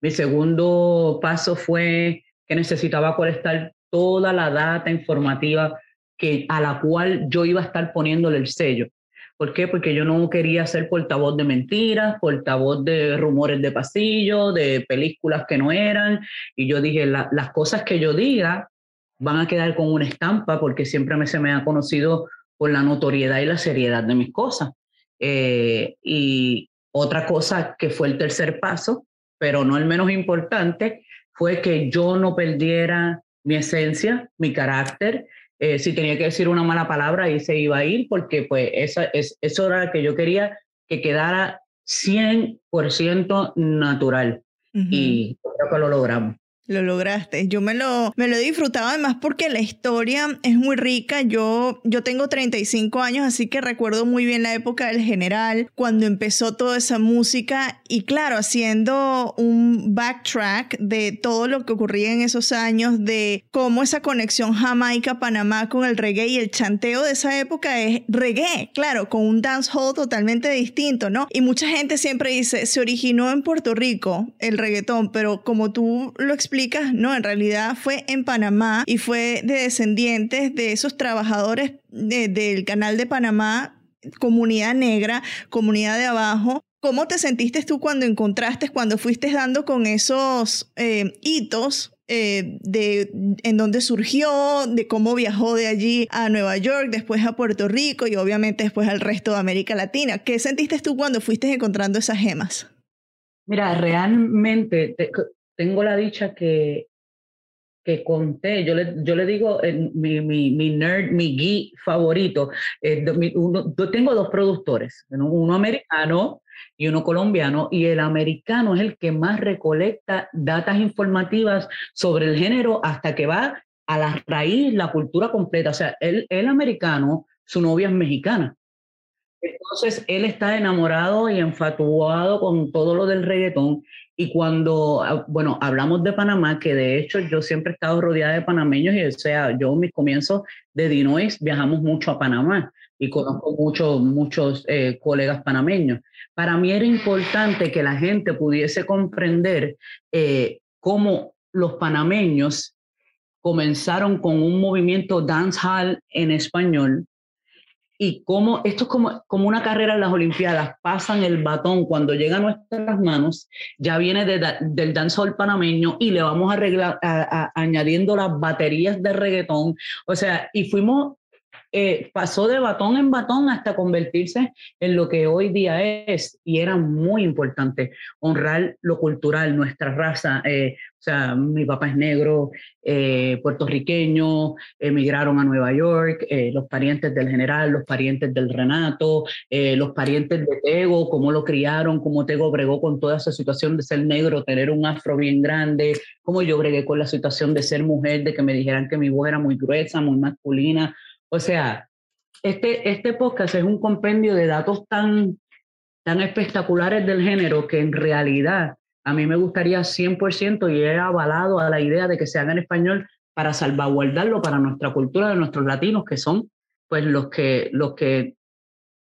Mi 0.00 0.10
segundo 0.10 1.20
paso 1.22 1.54
fue 1.54 2.24
que 2.48 2.56
necesitaba 2.56 3.14
colectar 3.14 3.72
toda 3.88 4.32
la 4.32 4.50
data 4.50 4.90
informativa 4.90 5.78
que, 6.18 6.44
a 6.48 6.60
la 6.60 6.80
cual 6.80 7.26
yo 7.28 7.44
iba 7.44 7.60
a 7.60 7.66
estar 7.66 7.92
poniéndole 7.92 8.38
el 8.38 8.48
sello. 8.48 8.88
¿Por 9.36 9.52
qué? 9.52 9.68
Porque 9.68 9.94
yo 9.94 10.04
no 10.04 10.28
quería 10.28 10.66
ser 10.66 10.88
portavoz 10.88 11.36
de 11.36 11.44
mentiras, 11.44 12.16
portavoz 12.20 12.84
de 12.84 13.16
rumores 13.16 13.62
de 13.62 13.70
pasillo, 13.70 14.52
de 14.52 14.84
películas 14.88 15.44
que 15.48 15.56
no 15.56 15.70
eran. 15.70 16.18
Y 16.56 16.66
yo 16.66 16.80
dije, 16.80 17.06
las 17.06 17.52
cosas 17.52 17.84
que 17.84 18.00
yo 18.00 18.12
diga 18.12 18.71
van 19.22 19.38
a 19.38 19.46
quedar 19.46 19.76
con 19.76 19.92
una 19.92 20.04
estampa 20.04 20.58
porque 20.58 20.84
siempre 20.84 21.16
me, 21.16 21.28
se 21.28 21.38
me 21.38 21.52
ha 21.52 21.64
conocido 21.64 22.28
por 22.56 22.70
la 22.70 22.82
notoriedad 22.82 23.38
y 23.38 23.46
la 23.46 23.56
seriedad 23.56 24.02
de 24.02 24.16
mis 24.16 24.32
cosas. 24.32 24.70
Eh, 25.20 25.94
y 26.02 26.68
otra 26.90 27.24
cosa 27.26 27.76
que 27.78 27.90
fue 27.90 28.08
el 28.08 28.18
tercer 28.18 28.58
paso, 28.58 29.06
pero 29.38 29.64
no 29.64 29.76
el 29.76 29.84
menos 29.84 30.10
importante, 30.10 31.06
fue 31.32 31.62
que 31.62 31.88
yo 31.88 32.16
no 32.16 32.34
perdiera 32.34 33.22
mi 33.44 33.54
esencia, 33.54 34.28
mi 34.38 34.52
carácter. 34.52 35.28
Eh, 35.60 35.78
si 35.78 35.94
tenía 35.94 36.18
que 36.18 36.24
decir 36.24 36.48
una 36.48 36.64
mala 36.64 36.88
palabra, 36.88 37.24
ahí 37.26 37.38
se 37.38 37.56
iba 37.56 37.78
a 37.78 37.84
ir, 37.84 38.08
porque 38.08 38.42
pues 38.42 38.70
esa, 38.74 39.04
es, 39.04 39.38
eso 39.40 39.68
era 39.68 39.84
lo 39.84 39.92
que 39.92 40.02
yo 40.02 40.16
quería 40.16 40.58
que 40.88 41.00
quedara 41.00 41.60
100% 41.86 43.52
natural. 43.54 44.42
Y 44.74 45.36
creo 45.42 45.70
que 45.70 45.78
lo 45.78 45.88
logramos. 45.88 46.36
Lo 46.66 46.82
lograste. 46.82 47.48
Yo 47.48 47.60
me 47.60 47.74
lo, 47.74 48.12
me 48.16 48.28
lo 48.28 48.36
he 48.36 48.40
disfrutado 48.40 48.88
además 48.88 49.16
porque 49.20 49.48
la 49.48 49.60
historia 49.60 50.38
es 50.44 50.54
muy 50.54 50.76
rica. 50.76 51.22
Yo, 51.22 51.80
yo 51.84 52.02
tengo 52.04 52.28
35 52.28 53.02
años, 53.02 53.26
así 53.26 53.48
que 53.48 53.60
recuerdo 53.60 54.06
muy 54.06 54.24
bien 54.24 54.44
la 54.44 54.54
época 54.54 54.86
del 54.86 55.00
general, 55.00 55.70
cuando 55.74 56.06
empezó 56.06 56.54
toda 56.54 56.78
esa 56.78 56.98
música 57.00 57.82
y 57.88 58.02
claro, 58.02 58.36
haciendo 58.36 59.34
un 59.36 59.94
backtrack 59.94 60.78
de 60.78 61.12
todo 61.12 61.48
lo 61.48 61.66
que 61.66 61.72
ocurría 61.72 62.12
en 62.12 62.22
esos 62.22 62.52
años, 62.52 63.04
de 63.04 63.44
cómo 63.50 63.82
esa 63.82 64.00
conexión 64.00 64.52
Jamaica-Panamá 64.52 65.68
con 65.68 65.84
el 65.84 65.96
reggae 65.96 66.28
y 66.28 66.38
el 66.38 66.50
chanteo 66.50 67.02
de 67.02 67.12
esa 67.12 67.38
época 67.40 67.80
es 67.80 68.02
reggae, 68.06 68.70
claro, 68.72 69.08
con 69.08 69.22
un 69.26 69.42
dancehall 69.42 69.94
totalmente 69.94 70.48
distinto, 70.50 71.10
¿no? 71.10 71.26
Y 71.30 71.40
mucha 71.40 71.68
gente 71.68 71.98
siempre 71.98 72.30
dice, 72.30 72.66
se 72.66 72.80
originó 72.80 73.30
en 73.32 73.42
Puerto 73.42 73.74
Rico 73.74 74.32
el 74.38 74.58
reggaetón, 74.58 75.10
pero 75.10 75.42
como 75.42 75.72
tú 75.72 76.14
lo 76.18 76.34
no, 76.92 77.14
en 77.14 77.22
realidad 77.22 77.76
fue 77.80 78.04
en 78.08 78.24
Panamá 78.24 78.84
y 78.86 78.98
fue 78.98 79.40
de 79.42 79.54
descendientes 79.54 80.54
de 80.54 80.72
esos 80.72 80.96
trabajadores 80.96 81.72
del 81.88 82.64
canal 82.64 82.96
de 82.96 83.06
Panamá, 83.06 83.80
comunidad 84.20 84.74
negra, 84.74 85.22
comunidad 85.48 85.98
de 85.98 86.04
abajo. 86.04 86.62
¿Cómo 86.80 87.06
te 87.06 87.16
sentiste 87.18 87.62
tú 87.62 87.78
cuando 87.78 88.04
encontraste, 88.04 88.68
cuando 88.68 88.98
fuiste 88.98 89.32
dando 89.32 89.64
con 89.64 89.86
esos 89.86 90.72
eh, 90.76 91.14
hitos 91.22 91.94
eh, 92.08 92.58
de 92.60 93.10
en 93.44 93.56
dónde 93.56 93.80
surgió, 93.80 94.66
de 94.66 94.86
cómo 94.88 95.14
viajó 95.14 95.54
de 95.54 95.68
allí 95.68 96.06
a 96.10 96.28
Nueva 96.28 96.56
York, 96.58 96.88
después 96.90 97.24
a 97.24 97.36
Puerto 97.36 97.68
Rico 97.68 98.06
y 98.06 98.16
obviamente 98.16 98.64
después 98.64 98.88
al 98.88 99.00
resto 99.00 99.30
de 99.30 99.38
América 99.38 99.74
Latina. 99.74 100.18
¿Qué 100.18 100.38
sentiste 100.38 100.78
tú 100.80 100.96
cuando 100.96 101.20
fuiste 101.20 101.50
encontrando 101.52 101.98
esas 101.98 102.18
gemas? 102.18 102.66
Mira, 103.46 103.74
realmente 103.74 104.94
tengo 105.62 105.84
la 105.84 105.94
dicha 105.94 106.34
que, 106.34 106.88
que 107.84 108.02
conté, 108.02 108.64
yo 108.64 108.74
le, 108.74 108.94
yo 109.04 109.14
le 109.14 109.24
digo 109.24 109.62
eh, 109.62 109.90
mi, 109.94 110.20
mi, 110.20 110.50
mi, 110.50 110.70
nerd, 110.70 111.12
mi 111.12 111.36
geek 111.36 111.78
favorito, 111.84 112.50
eh, 112.80 113.04
yo 113.04 113.90
tengo 113.92 114.12
dos 114.12 114.28
productores, 114.28 115.06
uno 115.08 115.54
americano 115.54 116.42
y 116.76 116.88
uno 116.88 117.04
colombiano, 117.04 117.68
y 117.70 117.84
el 117.86 118.00
americano 118.00 118.74
es 118.74 118.80
el 118.80 118.96
que 118.98 119.12
más 119.12 119.38
recolecta 119.38 120.28
datas 120.32 120.78
informativas 120.78 121.68
sobre 121.94 122.26
el 122.26 122.36
género 122.36 122.80
hasta 122.84 123.14
que 123.14 123.26
va 123.26 123.62
a 123.86 123.98
la 123.98 124.20
raíz, 124.26 124.74
la 124.74 124.90
cultura 124.90 125.30
completa. 125.30 125.70
O 125.70 125.74
sea, 125.74 125.96
el, 126.00 126.26
el 126.28 126.48
americano, 126.48 127.26
su 127.44 127.60
novia 127.60 127.86
es 127.86 127.94
mexicana. 127.94 128.56
Entonces, 129.42 130.04
él 130.06 130.24
está 130.24 130.56
enamorado 130.56 131.28
y 131.28 131.38
enfatuado 131.40 132.38
con 132.40 132.70
todo 132.70 132.94
lo 132.94 133.06
del 133.06 133.24
reggaetón. 133.24 133.82
Y 134.16 134.32
cuando, 134.32 135.02
ah, 135.02 135.24
bueno, 135.26 135.58
hablamos 135.60 136.04
de 136.04 136.12
Panamá, 136.12 136.60
que 136.60 136.74
de 136.74 136.98
hecho 136.98 137.18
yo 137.18 137.42
siempre 137.42 137.72
he 137.72 137.74
estado 137.74 138.00
rodeada 138.00 138.34
de 138.34 138.42
panameños, 138.42 138.94
y 138.94 139.04
o 139.04 139.10
sea, 139.10 139.56
yo 139.58 139.72
en 139.72 139.80
mis 139.80 139.92
comienzos 139.92 140.42
de 140.74 140.88
Dinois 140.88 141.38
viajamos 141.40 141.82
mucho 141.82 142.12
a 142.12 142.18
Panamá 142.18 142.72
y 142.98 143.10
conozco 143.10 143.56
muchos, 143.58 144.00
muchos 144.00 144.64
eh, 144.68 145.00
colegas 145.02 145.42
panameños. 145.42 146.00
Para 146.34 146.56
mí 146.56 146.70
era 146.70 146.84
importante 146.84 147.72
que 147.72 147.82
la 147.82 147.96
gente 147.96 148.34
pudiese 148.34 148.86
comprender 148.86 149.76
eh, 150.12 150.60
cómo 150.78 151.34
los 151.52 151.74
panameños 151.74 152.76
comenzaron 153.40 154.18
con 154.18 154.40
un 154.40 154.60
movimiento 154.60 155.20
dancehall 155.20 156.00
en 156.10 156.30
español 156.30 157.06
y 158.04 158.24
cómo 158.24 158.62
esto 158.64 158.82
es 158.82 158.90
como, 158.90 159.22
como 159.28 159.46
una 159.46 159.62
carrera 159.62 159.94
en 159.94 160.00
las 160.00 160.12
Olimpiadas, 160.12 160.74
pasan 160.82 161.22
el 161.22 161.40
batón 161.40 161.84
cuando 161.84 162.14
llega 162.14 162.38
a 162.38 162.40
nuestras 162.40 162.98
manos, 162.98 163.48
ya 163.78 163.96
viene 163.96 164.24
de, 164.24 164.56
del 164.60 164.92
dancehall 164.92 165.36
panameño 165.36 165.98
y 166.00 166.10
le 166.10 166.20
vamos 166.20 166.50
a 166.50 166.54
arreglar, 166.54 166.98
añadiendo 167.54 168.16
las 168.16 168.40
baterías 168.40 169.00
de 169.00 169.12
reggaetón, 169.12 169.76
o 170.08 170.16
sea, 170.16 170.50
y 170.52 170.68
fuimos 170.68 171.12
eh, 171.74 172.10
pasó 172.12 172.48
de 172.48 172.58
batón 172.58 172.98
en 172.98 173.10
batón 173.10 173.48
hasta 173.48 173.74
convertirse 173.74 174.52
en 174.78 174.94
lo 174.94 175.08
que 175.08 175.26
hoy 175.26 175.48
día 175.48 175.82
es 175.82 176.38
y 176.44 176.58
era 176.58 176.76
muy 176.76 177.24
importante 177.24 177.92
honrar 178.20 178.76
lo 178.82 178.98
cultural, 178.98 179.56
nuestra 179.56 179.94
raza. 179.94 180.42
Eh, 180.44 180.76
o 180.78 181.02
sea, 181.02 181.34
mi 181.34 181.64
papá 181.64 181.88
es 181.88 181.96
negro, 181.96 182.50
eh, 182.84 183.40
puertorriqueño, 183.42 184.54
emigraron 184.78 185.40
a 185.40 185.44
Nueva 185.44 185.72
York, 185.72 186.26
los 186.52 186.68
parientes 186.68 187.12
del 187.12 187.28
general, 187.28 187.70
los 187.72 187.84
parientes 187.84 188.32
del 188.32 188.48
Renato, 188.48 189.24
los 189.50 189.90
parientes 189.90 190.46
de 190.46 190.60
Tego, 190.62 191.08
cómo 191.10 191.32
lo 191.32 191.42
criaron, 191.42 192.00
cómo 192.00 192.24
Tego 192.24 192.52
bregó 192.52 192.80
con 192.80 193.00
toda 193.00 193.16
esa 193.16 193.32
situación 193.32 193.76
de 193.76 193.82
ser 193.82 194.06
negro, 194.06 194.44
tener 194.44 194.70
un 194.70 194.86
afro 194.86 195.16
bien 195.16 195.42
grande, 195.42 195.98
cómo 196.22 196.40
yo 196.42 196.56
bregué 196.56 196.84
con 196.84 197.00
la 197.00 197.06
situación 197.06 197.52
de 197.52 197.64
ser 197.64 197.82
mujer, 197.82 198.22
de 198.22 198.32
que 198.32 198.42
me 198.42 198.52
dijeran 198.52 198.88
que 198.88 198.96
mi 198.96 199.08
voz 199.08 199.26
era 199.26 199.40
muy 199.40 199.56
gruesa, 199.56 200.00
muy 200.00 200.18
masculina. 200.18 200.94
O 201.34 201.40
sea, 201.40 201.88
este, 202.42 202.90
este 202.90 203.14
podcast 203.14 203.54
es 203.54 203.64
un 203.64 203.80
compendio 203.80 204.34
de 204.34 204.46
datos 204.46 204.86
tan, 204.86 205.38
tan 206.04 206.20
espectaculares 206.20 207.06
del 207.06 207.22
género 207.22 207.66
que 207.66 207.80
en 207.80 207.90
realidad 207.90 208.74
a 209.02 209.14
mí 209.14 209.26
me 209.26 209.36
gustaría 209.36 209.80
100% 209.80 210.70
y 210.70 210.82
he 210.82 210.98
avalado 210.98 211.58
a 211.58 211.70
la 211.70 211.80
idea 211.80 212.06
de 212.06 212.18
que 212.18 212.26
se 212.26 212.38
haga 212.38 212.52
en 212.52 212.58
español 212.58 213.08
para 213.32 213.54
salvaguardarlo 213.54 214.42
para 214.42 214.58
nuestra 214.58 214.92
cultura 214.92 215.30
de 215.30 215.36
nuestros 215.36 215.64
latinos, 215.64 216.04
que 216.04 216.18
son 216.18 216.50
pues 216.86 217.02
los 217.02 217.30
que, 217.30 217.70
los 217.72 217.94
que 217.94 218.34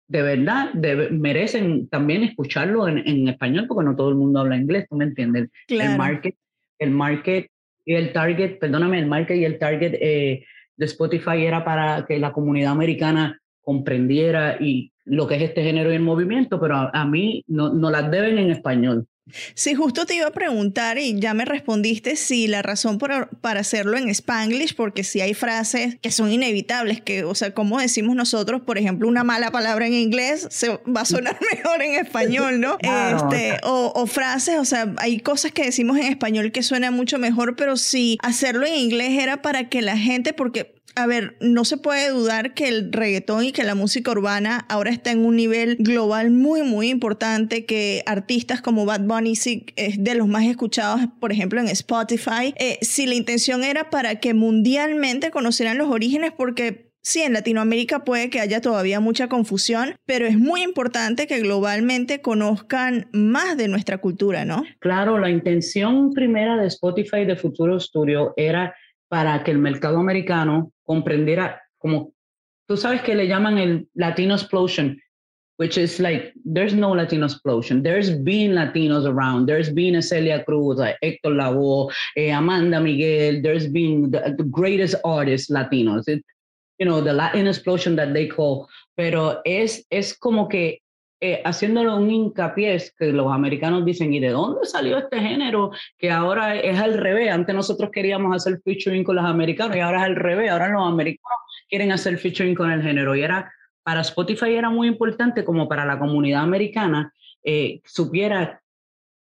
de 0.07 0.21
verdad 0.23 0.73
merecen 1.11 1.87
también 1.87 2.23
escucharlo 2.23 2.87
en, 2.87 2.97
en, 3.07 3.27
español, 3.27 3.65
porque 3.67 3.85
no 3.85 3.95
todo 3.95 4.09
el 4.09 4.15
mundo 4.15 4.39
habla 4.39 4.57
inglés, 4.57 4.87
¿tú 4.89 4.95
me 4.95 5.05
entiendes? 5.05 5.51
El 5.67 5.95
market, 5.95 6.35
el 6.79 6.89
market 6.89 7.47
y 7.85 7.93
el 7.93 8.11
target, 8.11 8.57
perdóname, 8.57 8.97
el 8.97 9.05
market 9.05 9.37
y 9.37 9.45
el 9.45 9.59
target 9.59 9.93
eh, 10.01 10.43
de 10.77 10.85
Spotify 10.85 11.45
era 11.45 11.65
para 11.65 12.05
que 12.05 12.19
la 12.19 12.31
comunidad 12.31 12.71
americana 12.71 13.41
comprendiera 13.61 14.57
y 14.61 14.93
lo 15.03 15.27
que 15.27 15.35
es 15.35 15.41
este 15.41 15.63
género 15.63 15.91
y 15.91 15.95
el 15.95 16.01
movimiento, 16.01 16.59
pero 16.59 16.89
a, 16.93 17.05
mí 17.05 17.43
no, 17.47 17.73
no 17.73 17.89
las 17.89 18.09
deben 18.09 18.37
en 18.37 18.51
español. 18.51 19.07
Sí, 19.53 19.75
justo 19.75 20.05
te 20.05 20.15
iba 20.15 20.27
a 20.27 20.31
preguntar 20.31 20.97
y 20.97 21.19
ya 21.19 21.33
me 21.33 21.45
respondiste 21.45 22.15
si 22.15 22.47
la 22.47 22.61
razón 22.61 22.97
por, 22.97 23.29
para 23.41 23.61
hacerlo 23.61 23.97
en 23.97 24.09
Spanglish, 24.09 24.75
porque 24.75 25.03
si 25.03 25.21
hay 25.21 25.33
frases 25.33 25.97
que 26.01 26.11
son 26.11 26.31
inevitables, 26.31 27.01
que, 27.01 27.23
o 27.23 27.35
sea, 27.35 27.53
como 27.53 27.79
decimos 27.79 28.15
nosotros, 28.15 28.61
por 28.61 28.77
ejemplo, 28.77 29.07
una 29.07 29.23
mala 29.23 29.51
palabra 29.51 29.87
en 29.87 29.93
inglés 29.93 30.47
se 30.49 30.69
va 30.69 31.01
a 31.01 31.05
sonar 31.05 31.37
mejor 31.55 31.81
en 31.81 31.95
español, 31.95 32.59
¿no? 32.59 32.77
este, 32.81 33.59
o, 33.63 33.91
o, 33.95 34.07
frases, 34.07 34.59
o 34.59 34.65
sea, 34.65 34.93
hay 34.97 35.19
cosas 35.19 35.51
que 35.51 35.63
decimos 35.63 35.97
en 35.97 36.03
español 36.03 36.51
que 36.51 36.63
suenan 36.63 36.93
mucho 36.93 37.17
mejor, 37.17 37.55
pero 37.55 37.77
si 37.77 38.17
hacerlo 38.21 38.65
en 38.65 38.75
inglés 38.75 39.19
era 39.19 39.41
para 39.41 39.69
que 39.69 39.81
la 39.81 39.97
gente, 39.97 40.33
porque 40.33 40.76
a 40.95 41.05
ver, 41.05 41.37
no 41.41 41.63
se 41.63 41.77
puede 41.77 42.09
dudar 42.09 42.53
que 42.53 42.67
el 42.67 42.91
reggaetón 42.91 43.45
y 43.45 43.51
que 43.51 43.63
la 43.63 43.75
música 43.75 44.11
urbana 44.11 44.65
ahora 44.67 44.89
está 44.89 45.11
en 45.11 45.25
un 45.25 45.35
nivel 45.35 45.77
global 45.79 46.31
muy, 46.31 46.63
muy 46.63 46.89
importante, 46.89 47.65
que 47.65 48.03
artistas 48.07 48.61
como 48.61 48.85
Bad 48.85 49.01
Bunny 49.01 49.33
es 49.75 50.03
de 50.03 50.15
los 50.15 50.27
más 50.27 50.45
escuchados, 50.45 51.01
por 51.19 51.31
ejemplo, 51.31 51.59
en 51.59 51.67
Spotify. 51.67 52.53
Eh, 52.57 52.79
si 52.81 53.05
la 53.05 53.13
intención 53.13 53.63
era 53.63 53.89
para 53.89 54.19
que 54.19 54.33
mundialmente 54.33 55.29
conocieran 55.29 55.77
los 55.77 55.89
orígenes, 55.89 56.31
porque 56.35 56.87
Sí, 57.07 57.21
en 57.21 57.31
Latinoamérica 57.31 58.03
puede 58.03 58.29
que 58.29 58.41
haya 58.41 58.59
todavía 58.59 58.99
mucha 58.99 59.29
confusión, 59.29 59.95
pero 60.05 60.25
es 60.25 60.37
muy 60.37 60.61
importante 60.61 61.25
que 61.25 61.39
globalmente 61.39 62.19
conozcan 62.19 63.07
más 63.13 63.55
de 63.55 63.69
nuestra 63.69 63.99
cultura, 63.99 64.43
¿no? 64.43 64.65
Claro, 64.79 65.17
la 65.17 65.29
intención 65.29 66.11
primera 66.11 66.57
de 66.57 66.67
Spotify 66.67 67.23
de 67.23 67.37
Futuro 67.37 67.79
Studio 67.79 68.33
era 68.35 68.75
para 69.07 69.41
que 69.45 69.51
el 69.51 69.57
mercado 69.57 69.99
americano 69.99 70.73
comprendiera 70.87 71.61
como 71.77 72.13
tú 72.67 72.77
sabes 72.77 73.01
que 73.01 73.15
le 73.15 73.27
llaman 73.27 73.57
el 73.57 73.87
Latino 73.95 74.35
explosion, 74.35 74.99
which 75.57 75.77
is 75.77 75.99
like 75.99 76.33
there's 76.45 76.73
no 76.73 76.91
Latino 76.91 77.25
explosion. 77.25 77.83
There's 77.83 78.11
been 78.11 78.51
Latinos 78.51 79.05
around. 79.05 79.47
There's 79.47 79.69
been 79.69 79.95
a 79.95 80.01
Celia 80.01 80.43
Cruz, 80.43 80.77
like 80.77 80.97
Héctor 81.03 81.33
Lavoe, 81.33 81.91
eh, 82.15 82.31
Amanda 82.31 82.79
Miguel. 82.79 83.41
There's 83.41 83.67
been 83.67 84.11
the, 84.11 84.35
greatest 84.51 84.95
artists 85.03 85.49
Latinos. 85.49 86.05
You 86.77 86.85
know, 86.85 87.01
the 87.01 87.13
Latin 87.13 87.47
explosion 87.47 87.95
that 87.95 88.13
they 88.13 88.27
call. 88.27 88.67
Pero 88.95 89.41
es, 89.45 89.83
es 89.89 90.13
como 90.13 90.47
que 90.47 90.81
eh, 91.19 91.43
un 91.43 92.11
hincapié 92.11 92.77
que 92.97 93.07
los 93.07 93.31
americanos 93.31 93.85
dicen, 93.85 94.13
¿y 94.13 94.19
de 94.19 94.29
dónde 94.29 94.65
salió 94.65 94.97
este 94.97 95.19
género? 95.19 95.71
Que 95.97 96.11
ahora 96.11 96.55
es 96.55 96.79
al 96.79 96.97
revés. 96.97 97.31
Antes 97.31 97.55
nosotros 97.55 97.89
queríamos 97.91 98.35
hacer 98.35 98.61
featuring 98.63 99.03
con 99.03 99.15
los 99.15 99.25
americanos 99.25 99.75
y 99.75 99.79
ahora 99.79 99.99
es 99.99 100.05
al 100.05 100.15
revés. 100.15 100.51
Ahora 100.51 100.69
los 100.69 100.87
americanos 100.87 101.37
quieren 101.69 101.91
hacer 101.91 102.17
featuring 102.17 102.55
con 102.55 102.71
el 102.71 102.81
género. 102.81 103.15
Y 103.15 103.23
era, 103.23 103.51
para 103.83 104.01
Spotify 104.01 104.53
era 104.53 104.69
muy 104.69 104.87
importante 104.87 105.43
como 105.43 105.67
para 105.67 105.85
la 105.85 105.97
comunidad 105.97 106.43
americana 106.43 107.13
eh, 107.43 107.79
supiera 107.85 108.61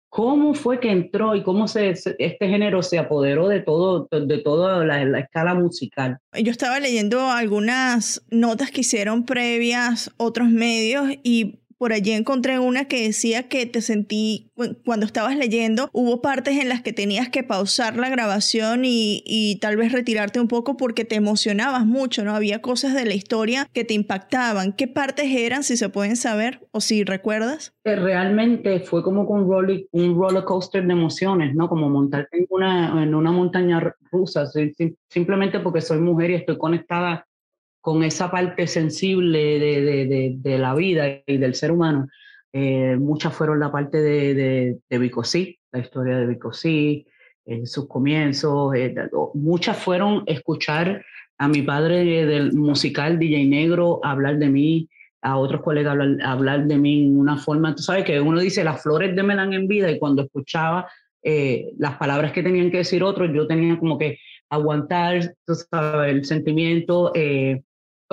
cómo 0.09 0.53
fue 0.53 0.79
que 0.79 0.91
entró 0.91 1.35
y 1.35 1.41
cómo 1.41 1.67
se, 1.67 1.89
este 1.89 2.47
género 2.47 2.83
se 2.83 2.99
apoderó 2.99 3.47
de 3.47 3.61
todo 3.61 4.07
de 4.11 4.37
toda 4.37 4.85
la, 4.85 5.03
la, 5.05 5.19
escala 5.21 5.55
musical. 5.55 6.19
Yo 6.33 6.51
estaba 6.51 6.79
leyendo 6.79 7.31
algunas 7.31 8.23
notas 8.29 8.69
que 8.69 8.81
hicieron 8.81 9.25
previas 9.25 10.11
otros 10.17 10.49
medios 10.49 11.07
y 11.23 11.62
por 11.83 11.91
allí 11.91 12.13
encontré 12.13 12.59
una 12.59 12.85
que 12.85 13.03
decía 13.03 13.49
que 13.49 13.65
te 13.65 13.81
sentí, 13.81 14.53
cuando 14.85 15.05
estabas 15.05 15.35
leyendo, 15.35 15.89
hubo 15.91 16.21
partes 16.21 16.57
en 16.57 16.69
las 16.69 16.81
que 16.81 16.93
tenías 16.93 17.27
que 17.27 17.43
pausar 17.43 17.97
la 17.97 18.07
grabación 18.07 18.83
y, 18.85 19.59
tal 19.59 19.75
vez 19.75 19.91
retirarte 19.91 20.39
un 20.39 20.47
poco 20.47 20.77
porque 20.77 21.03
te 21.03 21.15
emocionabas 21.15 21.85
mucho, 21.85 22.23
¿no? 22.23 22.37
Había 22.37 22.61
cosas 22.61 22.93
de 22.93 23.03
la 23.03 23.15
historia 23.15 23.67
que 23.73 23.83
te 23.83 23.95
impactaban. 23.95 24.71
¿Qué 24.71 24.87
partes 24.87 25.25
eran, 25.35 25.63
si 25.63 25.75
se 25.75 25.89
pueden 25.89 26.15
saber 26.15 26.61
o 26.71 26.79
si 26.79 27.03
recuerdas? 27.03 27.73
Realmente 27.83 28.79
fue 28.79 29.03
como 29.03 29.23
un 29.23 29.45
roller, 29.45 29.85
coaster 30.45 30.87
de 30.87 30.93
emociones, 30.93 31.53
¿no? 31.53 31.67
Como 31.67 31.89
montar 31.89 32.29
en 32.31 32.47
en 32.97 33.13
una 33.13 33.31
montaña 33.33 33.93
rusa, 34.09 34.45
simplemente 35.09 35.59
porque 35.59 35.81
soy 35.81 35.99
mujer 35.99 36.31
y 36.31 36.35
estoy 36.35 36.57
conectada 36.57 37.27
con 37.83 38.01
esa 38.01 38.31
parte 38.31 38.65
sensible 38.65 39.59
de, 39.59 39.81
de, 39.81 40.35
de, 40.37 40.57
la 40.57 40.73
vida 40.73 41.21
y 41.27 41.35
del 41.37 41.53
ser 41.53 41.69
humano. 41.69 42.07
Eh, 42.53 42.95
muchas 42.97 43.33
fueron 43.33 43.59
la 43.59 43.73
parte 43.73 43.97
de, 43.97 44.33
de, 44.33 44.77
de 44.89 44.97
Bicosí, 44.99 45.59
la 45.69 45.79
historia 45.79 46.17
de 46.17 46.27
Bicosí, 46.27 47.05
en 47.45 47.67
sus 47.67 47.89
comienzos. 47.89 48.73
Eh, 48.73 48.95
muchas 49.33 49.77
fueron 49.77 50.23
escuchar 50.27 51.03
a 51.37 51.49
mi 51.49 51.61
padre 51.61 52.25
del 52.25 52.53
musical 52.53 53.19
DJ 53.19 53.47
Negro 53.47 53.99
hablar 54.01 54.37
de 54.37 54.47
mí, 54.47 54.87
a 55.21 55.35
otros 55.35 55.61
colegas 55.61 55.91
hablar, 55.91 56.17
hablar 56.23 56.65
de 56.67 56.77
mí 56.77 57.07
en 57.07 57.19
una 57.19 57.35
forma, 57.35 57.75
tú 57.75 57.83
sabes 57.83 58.05
que 58.05 58.21
uno 58.21 58.39
dice 58.39 58.63
las 58.63 58.81
flores 58.81 59.13
de 59.13 59.23
Melán 59.23 59.51
en 59.51 59.67
vida 59.67 59.91
y 59.91 59.99
cuando 59.99 60.21
escuchaba 60.21 60.89
eh, 61.21 61.73
las 61.77 61.97
palabras 61.97 62.31
que 62.31 62.43
tenían 62.43 62.71
que 62.71 62.77
decir 62.77 63.03
otros, 63.03 63.29
yo 63.33 63.45
tenía 63.45 63.77
como 63.77 63.97
que 63.97 64.19
aguantar, 64.49 65.35
tú 65.45 65.53
sabes, 65.55 66.11
el 66.13 66.23
sentimiento, 66.23 67.11
eh, 67.13 67.61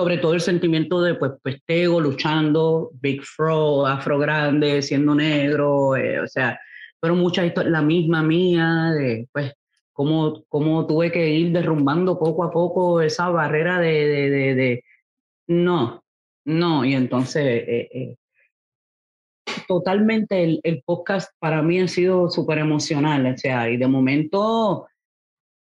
sobre 0.01 0.17
todo 0.17 0.33
el 0.33 0.41
sentimiento 0.41 0.99
de 0.99 1.13
pues 1.13 1.33
pestego, 1.43 2.01
luchando, 2.01 2.89
Big 2.99 3.21
Fro, 3.23 3.85
Afro 3.85 4.17
Grande, 4.17 4.81
siendo 4.81 5.13
negro, 5.13 5.95
eh, 5.95 6.19
o 6.19 6.27
sea, 6.27 6.59
fueron 6.99 7.19
muchas 7.19 7.45
historias, 7.45 7.71
la 7.71 7.83
misma 7.83 8.23
mía, 8.23 8.89
de 8.97 9.27
pues 9.31 9.53
cómo, 9.93 10.43
cómo 10.47 10.87
tuve 10.87 11.11
que 11.11 11.29
ir 11.29 11.51
derrumbando 11.51 12.17
poco 12.17 12.43
a 12.43 12.49
poco 12.49 12.99
esa 12.99 13.29
barrera 13.29 13.79
de, 13.79 13.91
de, 13.91 14.29
de, 14.31 14.55
de 14.55 14.83
no, 15.49 16.03
no, 16.45 16.83
y 16.83 16.95
entonces 16.95 17.45
eh, 17.45 17.89
eh, 17.93 18.15
totalmente 19.67 20.43
el, 20.43 20.61
el, 20.63 20.81
podcast 20.83 21.31
para 21.37 21.61
mí 21.61 21.79
ha 21.79 21.87
sido 21.87 22.27
súper 22.27 22.57
emocional, 22.57 23.27
o 23.27 23.37
sea, 23.37 23.69
y 23.69 23.77
de 23.77 23.87
momento 23.87 24.87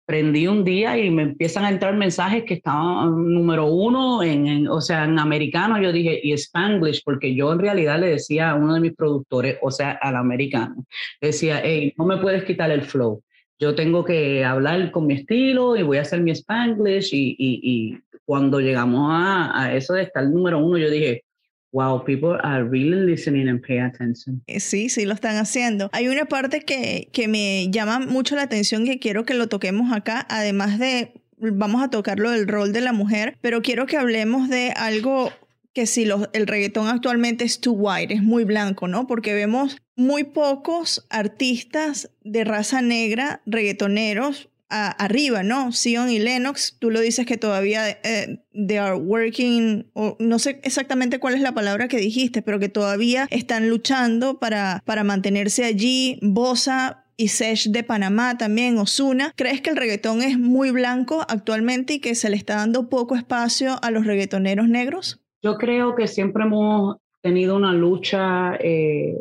prendí 0.05 0.47
un 0.47 0.63
día 0.63 0.97
y 0.97 1.09
me 1.09 1.23
empiezan 1.23 1.65
a 1.65 1.69
entrar 1.69 1.95
mensajes 1.95 2.43
que 2.43 2.55
estaban 2.55 3.33
número 3.33 3.67
uno, 3.67 4.21
en, 4.23 4.67
o 4.67 4.81
sea, 4.81 5.05
en 5.05 5.17
americano, 5.17 5.81
yo 5.81 5.91
dije, 5.91 6.19
y 6.21 6.33
Spanglish, 6.33 7.03
porque 7.03 7.33
yo 7.35 7.53
en 7.53 7.59
realidad 7.59 7.99
le 7.99 8.07
decía 8.07 8.51
a 8.51 8.55
uno 8.55 8.73
de 8.73 8.81
mis 8.81 8.95
productores, 8.95 9.57
o 9.61 9.71
sea, 9.71 9.91
al 9.91 10.15
americano, 10.15 10.85
decía, 11.21 11.61
hey, 11.63 11.93
no 11.97 12.05
me 12.05 12.17
puedes 12.17 12.43
quitar 12.43 12.71
el 12.71 12.81
flow, 12.81 13.23
yo 13.59 13.75
tengo 13.75 14.03
que 14.03 14.43
hablar 14.43 14.91
con 14.91 15.07
mi 15.07 15.13
estilo 15.13 15.77
y 15.77 15.83
voy 15.83 15.97
a 15.97 16.01
hacer 16.01 16.21
mi 16.21 16.31
Spanglish, 16.31 17.13
y, 17.13 17.35
y, 17.37 17.59
y 17.63 17.99
cuando 18.25 18.59
llegamos 18.59 19.09
a, 19.11 19.61
a 19.61 19.75
eso 19.75 19.93
de 19.93 20.03
estar 20.03 20.27
número 20.27 20.59
uno, 20.59 20.77
yo 20.77 20.89
dije, 20.89 21.23
wow, 21.73 22.03
people 22.03 22.37
are 22.43 22.63
really 22.63 23.05
listening 23.05 23.49
and 23.49 23.61
pay 23.61 23.79
attention. 23.79 24.41
Eh, 24.47 24.59
sí, 24.59 24.89
sí, 24.89 25.05
lo 25.05 25.13
están 25.13 25.35
haciendo. 25.37 25.89
Hay 25.91 26.07
una 26.07 26.25
parte 26.25 26.61
que, 26.61 27.09
que 27.11 27.27
me 27.27 27.69
llama 27.71 27.99
mucho 27.99 28.35
la 28.35 28.43
atención 28.43 28.85
que 28.85 28.99
quiero 28.99 29.25
que 29.25 29.33
lo 29.33 29.47
toquemos 29.47 29.91
acá, 29.91 30.25
además 30.29 30.79
de, 30.79 31.13
vamos 31.37 31.83
a 31.83 31.89
tocarlo 31.89 32.31
del 32.31 32.47
rol 32.47 32.71
de 32.71 32.81
la 32.81 32.93
mujer, 32.93 33.37
pero 33.41 33.61
quiero 33.61 33.87
que 33.87 33.97
hablemos 33.97 34.47
de 34.49 34.71
algo 34.75 35.31
que 35.73 35.87
si 35.87 36.07
el 36.33 36.47
reggaetón 36.47 36.87
actualmente 36.87 37.43
es 37.43 37.59
too 37.59 37.73
white, 37.73 38.13
es 38.13 38.21
muy 38.21 38.43
blanco, 38.43 38.87
¿no? 38.87 39.07
Porque 39.07 39.33
vemos 39.33 39.77
muy 39.95 40.23
pocos 40.23 41.05
artistas 41.09 42.11
de 42.23 42.43
raza 42.43 42.83
negra, 42.83 43.41
reggaetoneros, 43.47 44.49
arriba, 44.73 45.43
¿no? 45.43 45.71
Sion 45.71 46.09
y 46.09 46.19
Lennox, 46.19 46.77
tú 46.79 46.89
lo 46.89 46.99
dices 46.99 47.25
que 47.25 47.37
todavía 47.37 47.89
eh, 47.89 48.39
they 48.53 48.77
are 48.77 48.95
working, 48.95 49.91
no 50.19 50.39
sé 50.39 50.59
exactamente 50.63 51.19
cuál 51.19 51.35
es 51.35 51.41
la 51.41 51.53
palabra 51.53 51.87
que 51.87 51.97
dijiste, 51.97 52.41
pero 52.41 52.59
que 52.59 52.69
todavía 52.69 53.27
están 53.29 53.69
luchando 53.69 54.39
para, 54.39 54.81
para 54.85 55.03
mantenerse 55.03 55.65
allí. 55.65 56.19
Bosa 56.21 57.05
y 57.17 57.27
Sesh 57.27 57.69
de 57.69 57.83
Panamá 57.83 58.37
también, 58.37 58.77
Osuna. 58.77 59.31
¿Crees 59.35 59.61
que 59.61 59.69
el 59.69 59.77
reggaetón 59.77 60.21
es 60.21 60.39
muy 60.39 60.71
blanco 60.71 61.21
actualmente 61.27 61.93
y 61.93 61.99
que 61.99 62.15
se 62.15 62.29
le 62.29 62.35
está 62.35 62.55
dando 62.55 62.89
poco 62.89 63.15
espacio 63.15 63.75
a 63.81 63.91
los 63.91 64.05
reggaetoneros 64.05 64.67
negros? 64.67 65.21
Yo 65.41 65.57
creo 65.57 65.95
que 65.95 66.07
siempre 66.07 66.43
hemos 66.43 66.97
tenido 67.21 67.55
una 67.55 67.73
lucha 67.73 68.55
eh, 68.55 69.15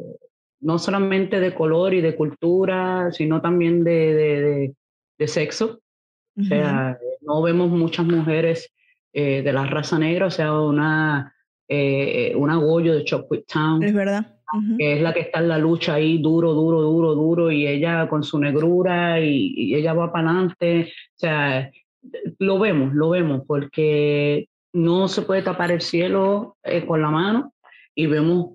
no 0.60 0.78
solamente 0.78 1.40
de 1.40 1.54
color 1.54 1.92
y 1.94 2.00
de 2.00 2.14
cultura, 2.14 3.10
sino 3.12 3.40
también 3.40 3.84
de, 3.84 4.74
sexo. 5.28 5.80
O 6.38 6.44
sea, 6.44 6.98
no 7.20 7.42
vemos 7.42 7.70
muchas 7.70 8.06
mujeres 8.06 8.72
eh, 9.12 9.42
de 9.42 9.52
la 9.52 9.66
raza 9.66 9.98
negra, 9.98 10.26
o 10.26 10.30
sea, 10.30 10.58
una, 10.58 11.34
eh, 11.68 12.32
una 12.36 12.56
Goyo 12.56 12.94
de 12.94 13.04
Chocolate 13.04 13.46
Town. 13.52 13.82
Es 13.82 13.92
verdad. 13.92 14.38
Que 14.78 14.94
es 14.94 15.02
la 15.02 15.14
que 15.14 15.20
está 15.20 15.40
en 15.40 15.48
la 15.48 15.58
lucha 15.58 15.94
ahí 15.94 16.18
duro, 16.18 16.52
duro, 16.52 16.82
duro, 16.82 17.14
duro, 17.14 17.50
y 17.50 17.66
ella 17.66 18.06
con 18.08 18.22
su 18.22 18.38
negrura 18.38 19.20
y, 19.20 19.54
y 19.56 19.74
ella 19.74 19.94
va 19.94 20.12
para 20.12 20.30
adelante. 20.30 20.92
O 21.16 21.18
sea, 21.18 21.70
lo 22.38 22.58
vemos, 22.58 22.94
lo 22.94 23.10
vemos, 23.10 23.42
porque 23.46 24.48
no 24.72 25.08
se 25.08 25.22
puede 25.22 25.42
tapar 25.42 25.70
el 25.70 25.80
cielo 25.80 26.56
eh, 26.62 26.84
con 26.86 27.02
la 27.02 27.10
mano 27.10 27.52
y 27.94 28.06
vemos 28.06 28.54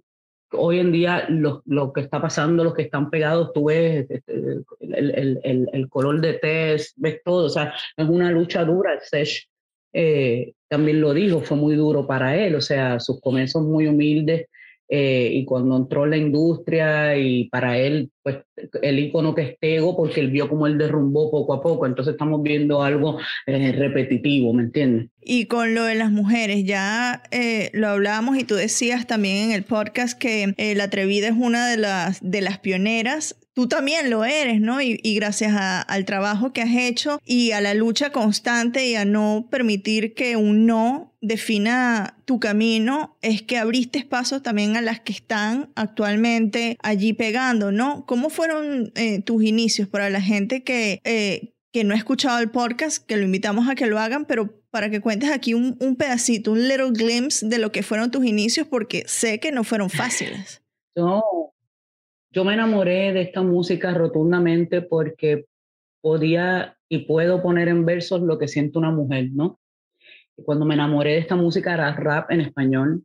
hoy 0.51 0.79
en 0.79 0.91
día 0.91 1.25
lo, 1.29 1.61
lo, 1.65 1.91
que 1.93 2.01
está 2.01 2.21
pasando, 2.21 2.63
los 2.63 2.73
que 2.73 2.83
están 2.83 3.09
pegados, 3.09 3.51
tú 3.53 3.65
ves 3.65 4.05
este, 4.09 4.33
el, 4.79 5.39
el, 5.43 5.69
el, 5.71 5.89
color 5.89 6.21
de 6.21 6.33
test, 6.33 6.95
ves 6.97 7.21
todo, 7.23 7.45
o 7.45 7.49
sea, 7.49 7.73
es 7.95 8.07
una 8.07 8.31
lucha 8.31 8.63
dura. 8.63 8.99
Sesh 9.01 9.47
eh, 9.93 10.53
también 10.67 11.01
lo 11.01 11.13
dijo, 11.13 11.41
fue 11.41 11.57
muy 11.57 11.75
duro 11.75 12.05
para 12.05 12.35
él, 12.37 12.55
o 12.55 12.61
sea, 12.61 12.99
sus 12.99 13.19
comienzos 13.21 13.63
muy 13.63 13.87
humildes, 13.87 14.47
eh, 14.89 15.29
y 15.33 15.45
cuando 15.45 15.75
entró 15.75 16.05
en 16.05 16.09
la 16.11 16.17
industria 16.17 17.17
y 17.17 17.49
para 17.49 17.77
él, 17.77 18.09
pues 18.23 18.37
el 18.81 18.99
icono 18.99 19.35
que 19.35 19.41
es 19.41 19.59
Tego, 19.59 19.97
porque 19.97 20.21
él 20.21 20.31
vio 20.31 20.47
como 20.47 20.67
él 20.67 20.77
derrumbó 20.77 21.29
poco 21.29 21.53
a 21.53 21.61
poco, 21.61 21.85
entonces 21.85 22.13
estamos 22.13 22.41
viendo 22.41 22.81
algo 22.81 23.19
eh, 23.45 23.73
repetitivo, 23.73 24.53
¿me 24.53 24.63
entiendes? 24.63 25.09
Y 25.21 25.45
con 25.45 25.75
lo 25.75 25.83
de 25.83 25.95
las 25.95 26.11
mujeres, 26.11 26.63
ya 26.63 27.21
eh, 27.31 27.69
lo 27.73 27.89
hablábamos 27.89 28.37
y 28.37 28.45
tú 28.45 28.55
decías 28.55 29.07
también 29.07 29.49
en 29.49 29.51
el 29.51 29.63
podcast 29.63 30.17
que 30.17 30.53
La 30.75 30.85
Atrevida 30.85 31.27
es 31.27 31.35
una 31.37 31.69
de 31.69 31.77
las, 31.77 32.19
de 32.21 32.41
las 32.41 32.59
pioneras 32.59 33.35
tú 33.57 33.67
también 33.67 34.11
lo 34.11 34.23
eres, 34.23 34.61
¿no? 34.61 34.81
Y, 34.81 34.99
gracias 35.15 35.51
al 35.55 36.05
trabajo 36.05 36.53
que 36.53 36.61
has 36.61 36.75
hecho 36.75 37.19
y 37.25 37.53
a 37.53 37.59
la 37.59 37.73
lucha 37.73 38.11
constante 38.11 38.85
y 38.85 38.93
a 38.93 39.03
no 39.03 39.47
permitir 39.49 40.13
que 40.13 40.35
un 40.35 40.67
no 40.67 41.15
defina 41.21 42.19
tu 42.25 42.39
camino, 42.39 43.17
es 43.23 43.41
que 43.41 43.57
abriste 43.57 44.05
pasos 44.05 44.43
también 44.43 44.77
a 44.77 44.81
las 44.81 44.99
que 44.99 45.11
están 45.11 45.71
actualmente 45.73 46.77
allí 46.83 47.13
pegando, 47.13 47.71
¿no? 47.71 48.05
¿Cómo 48.05 48.29
fueron 48.29 48.91
eh, 48.93 49.23
tus 49.23 49.41
inicios 49.41 49.87
para 49.87 50.11
la 50.11 50.21
gente 50.21 50.61
que, 50.61 51.01
eh, 51.03 51.55
que 51.73 51.83
no 51.83 51.95
ha 51.95 51.97
escuchado 51.97 52.37
el 52.37 52.51
podcast, 52.51 53.03
que 53.03 53.17
lo 53.17 53.23
invitamos 53.23 53.67
a 53.67 53.73
que 53.73 53.87
lo 53.87 53.97
hagan, 53.97 54.25
pero 54.25 54.61
para 54.69 54.91
que 54.91 55.01
cuentes 55.01 55.31
aquí 55.31 55.55
un, 55.55 55.77
un 55.79 55.95
pedacito, 55.95 56.51
un 56.51 56.67
little 56.67 56.91
glimpse 56.91 57.47
de 57.47 57.57
lo 57.57 57.71
que 57.71 57.81
fueron 57.81 58.11
tus 58.11 58.23
inicios, 58.23 58.67
porque 58.67 59.05
sé 59.07 59.39
que 59.39 59.51
no 59.51 59.63
fueron 59.63 59.89
fáciles. 59.89 60.61
No, 60.95 61.23
yo 62.31 62.43
me 62.43 62.53
enamoré 62.53 63.13
de 63.13 63.21
esta 63.21 63.41
música 63.41 63.93
rotundamente 63.93 64.81
porque 64.81 65.45
podía 66.01 66.77
y 66.89 66.99
puedo 66.99 67.41
poner 67.41 67.67
en 67.67 67.85
versos 67.85 68.21
lo 68.21 68.37
que 68.37 68.47
siente 68.47 68.77
una 68.77 68.91
mujer, 68.91 69.29
¿no? 69.33 69.59
Y 70.37 70.43
cuando 70.43 70.65
me 70.65 70.75
enamoré 70.75 71.11
de 71.11 71.19
esta 71.19 71.35
música 71.35 71.73
era 71.73 71.93
rap 71.93 72.31
en 72.31 72.41
español 72.41 73.03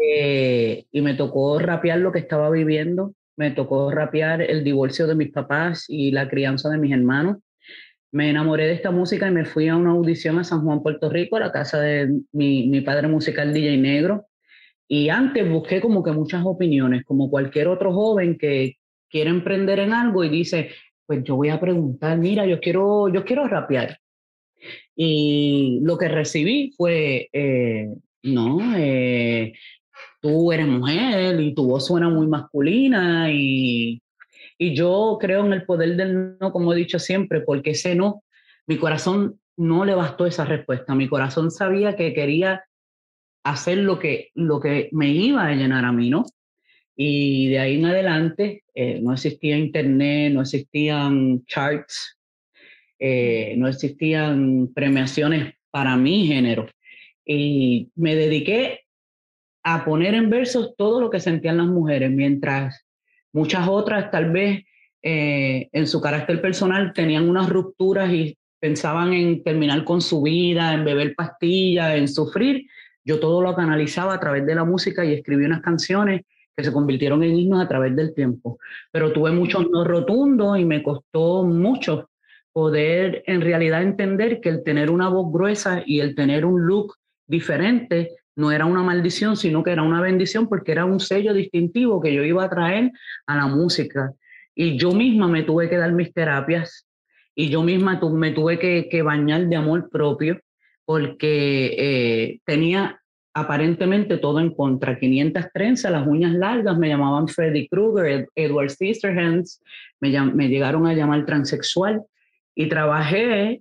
eh, 0.00 0.84
y 0.90 1.00
me 1.00 1.14
tocó 1.14 1.58
rapear 1.58 1.98
lo 1.98 2.12
que 2.12 2.20
estaba 2.20 2.50
viviendo, 2.50 3.14
me 3.36 3.50
tocó 3.50 3.90
rapear 3.90 4.40
el 4.42 4.64
divorcio 4.64 5.06
de 5.06 5.14
mis 5.14 5.32
papás 5.32 5.86
y 5.88 6.10
la 6.10 6.28
crianza 6.28 6.70
de 6.70 6.78
mis 6.78 6.92
hermanos. 6.92 7.38
Me 8.12 8.30
enamoré 8.30 8.66
de 8.66 8.74
esta 8.74 8.90
música 8.90 9.28
y 9.28 9.32
me 9.32 9.44
fui 9.44 9.68
a 9.68 9.76
una 9.76 9.90
audición 9.90 10.38
a 10.38 10.44
San 10.44 10.62
Juan, 10.62 10.82
Puerto 10.82 11.10
Rico, 11.10 11.36
a 11.36 11.40
la 11.40 11.52
casa 11.52 11.80
de 11.80 12.20
mi, 12.32 12.68
mi 12.68 12.80
padre 12.80 13.08
musical 13.08 13.52
DJ 13.52 13.76
Negro, 13.76 14.26
y 14.88 15.08
antes 15.08 15.48
busqué 15.48 15.80
como 15.80 16.02
que 16.02 16.12
muchas 16.12 16.44
opiniones, 16.44 17.04
como 17.04 17.30
cualquier 17.30 17.68
otro 17.68 17.92
joven 17.92 18.38
que 18.38 18.76
quiere 19.10 19.30
emprender 19.30 19.80
en 19.80 19.92
algo 19.92 20.24
y 20.24 20.28
dice, 20.28 20.70
pues 21.06 21.22
yo 21.24 21.36
voy 21.36 21.48
a 21.48 21.60
preguntar, 21.60 22.18
mira, 22.18 22.46
yo 22.46 22.60
quiero, 22.60 23.08
yo 23.08 23.24
quiero 23.24 23.46
rapear. 23.48 23.98
Y 24.94 25.80
lo 25.82 25.98
que 25.98 26.08
recibí 26.08 26.72
fue, 26.76 27.28
eh, 27.32 27.88
no, 28.22 28.58
eh, 28.76 29.52
tú 30.20 30.52
eres 30.52 30.66
mujer 30.66 31.40
y 31.40 31.54
tu 31.54 31.66
voz 31.66 31.86
suena 31.86 32.08
muy 32.08 32.26
masculina 32.26 33.30
y, 33.30 34.02
y 34.58 34.74
yo 34.74 35.18
creo 35.20 35.44
en 35.44 35.52
el 35.52 35.64
poder 35.64 35.96
del 35.96 36.36
no, 36.38 36.52
como 36.52 36.72
he 36.72 36.76
dicho 36.76 36.98
siempre, 36.98 37.40
porque 37.40 37.70
ese 37.70 37.94
no, 37.94 38.22
mi 38.66 38.78
corazón 38.78 39.38
no 39.56 39.84
le 39.84 39.94
bastó 39.94 40.26
esa 40.26 40.44
respuesta. 40.44 40.94
Mi 40.94 41.08
corazón 41.08 41.50
sabía 41.50 41.96
que 41.96 42.14
quería 42.14 42.64
hacer 43.46 43.78
lo 43.78 43.98
que, 43.98 44.30
lo 44.34 44.60
que 44.60 44.88
me 44.90 45.08
iba 45.08 45.46
a 45.46 45.54
llenar 45.54 45.84
a 45.84 45.92
mí, 45.92 46.10
¿no? 46.10 46.24
Y 46.96 47.48
de 47.48 47.60
ahí 47.60 47.76
en 47.76 47.86
adelante 47.86 48.64
eh, 48.74 48.98
no 49.00 49.12
existía 49.12 49.56
internet, 49.56 50.32
no 50.32 50.40
existían 50.40 51.44
charts, 51.46 52.18
eh, 52.98 53.54
no 53.56 53.68
existían 53.68 54.72
premiaciones 54.74 55.54
para 55.70 55.96
mi 55.96 56.26
género. 56.26 56.66
Y 57.24 57.90
me 57.94 58.16
dediqué 58.16 58.80
a 59.62 59.84
poner 59.84 60.14
en 60.14 60.28
versos 60.28 60.74
todo 60.76 61.00
lo 61.00 61.10
que 61.10 61.20
sentían 61.20 61.58
las 61.58 61.66
mujeres, 61.66 62.10
mientras 62.10 62.84
muchas 63.32 63.68
otras 63.68 64.10
tal 64.10 64.32
vez 64.32 64.64
eh, 65.02 65.68
en 65.72 65.86
su 65.86 66.00
carácter 66.00 66.40
personal 66.40 66.92
tenían 66.92 67.28
unas 67.28 67.48
rupturas 67.48 68.12
y 68.12 68.36
pensaban 68.58 69.12
en 69.12 69.44
terminar 69.44 69.84
con 69.84 70.00
su 70.00 70.22
vida, 70.22 70.72
en 70.72 70.84
beber 70.84 71.14
pastillas, 71.14 71.94
en 71.96 72.08
sufrir 72.08 72.66
yo 73.06 73.20
todo 73.20 73.40
lo 73.40 73.54
canalizaba 73.54 74.14
a 74.14 74.20
través 74.20 74.44
de 74.44 74.54
la 74.56 74.64
música 74.64 75.04
y 75.04 75.14
escribí 75.14 75.44
unas 75.44 75.62
canciones 75.62 76.22
que 76.56 76.64
se 76.64 76.72
convirtieron 76.72 77.22
en 77.22 77.36
himnos 77.36 77.62
a 77.62 77.68
través 77.68 77.94
del 77.94 78.12
tiempo. 78.12 78.58
Pero 78.90 79.12
tuve 79.12 79.30
muchos 79.30 79.70
no 79.70 79.84
rotundos 79.84 80.58
y 80.58 80.64
me 80.64 80.82
costó 80.82 81.44
mucho 81.44 82.10
poder 82.52 83.22
en 83.26 83.42
realidad 83.42 83.82
entender 83.82 84.40
que 84.40 84.48
el 84.48 84.64
tener 84.64 84.90
una 84.90 85.08
voz 85.08 85.32
gruesa 85.32 85.84
y 85.86 86.00
el 86.00 86.16
tener 86.16 86.44
un 86.44 86.66
look 86.66 86.96
diferente 87.28 88.10
no 88.34 88.50
era 88.50 88.66
una 88.66 88.82
maldición, 88.82 89.36
sino 89.36 89.62
que 89.62 89.70
era 89.70 89.82
una 89.82 90.00
bendición 90.00 90.48
porque 90.48 90.72
era 90.72 90.84
un 90.84 90.98
sello 90.98 91.32
distintivo 91.32 92.00
que 92.00 92.12
yo 92.12 92.24
iba 92.24 92.44
a 92.44 92.50
traer 92.50 92.90
a 93.26 93.36
la 93.36 93.46
música. 93.46 94.12
Y 94.52 94.76
yo 94.78 94.90
misma 94.90 95.28
me 95.28 95.44
tuve 95.44 95.68
que 95.68 95.76
dar 95.76 95.92
mis 95.92 96.12
terapias 96.12 96.88
y 97.36 97.50
yo 97.50 97.62
misma 97.62 98.00
me 98.00 98.32
tuve 98.32 98.58
que, 98.58 98.88
que 98.90 99.02
bañar 99.02 99.46
de 99.46 99.56
amor 99.56 99.88
propio 99.90 100.40
porque 100.86 101.74
eh, 101.76 102.40
tenía 102.46 103.02
aparentemente 103.34 104.16
todo 104.16 104.40
en 104.40 104.54
contra. 104.54 104.98
500 104.98 105.44
trenzas, 105.52 105.92
las 105.92 106.06
uñas 106.06 106.32
largas, 106.32 106.78
me 106.78 106.88
llamaban 106.88 107.28
Freddy 107.28 107.68
Krueger, 107.68 108.28
Edward 108.34 108.70
Scissorhands, 108.70 109.60
me, 110.00 110.18
me 110.32 110.48
llegaron 110.48 110.86
a 110.86 110.94
llamar 110.94 111.26
transexual 111.26 112.02
y 112.54 112.68
trabajé 112.68 113.60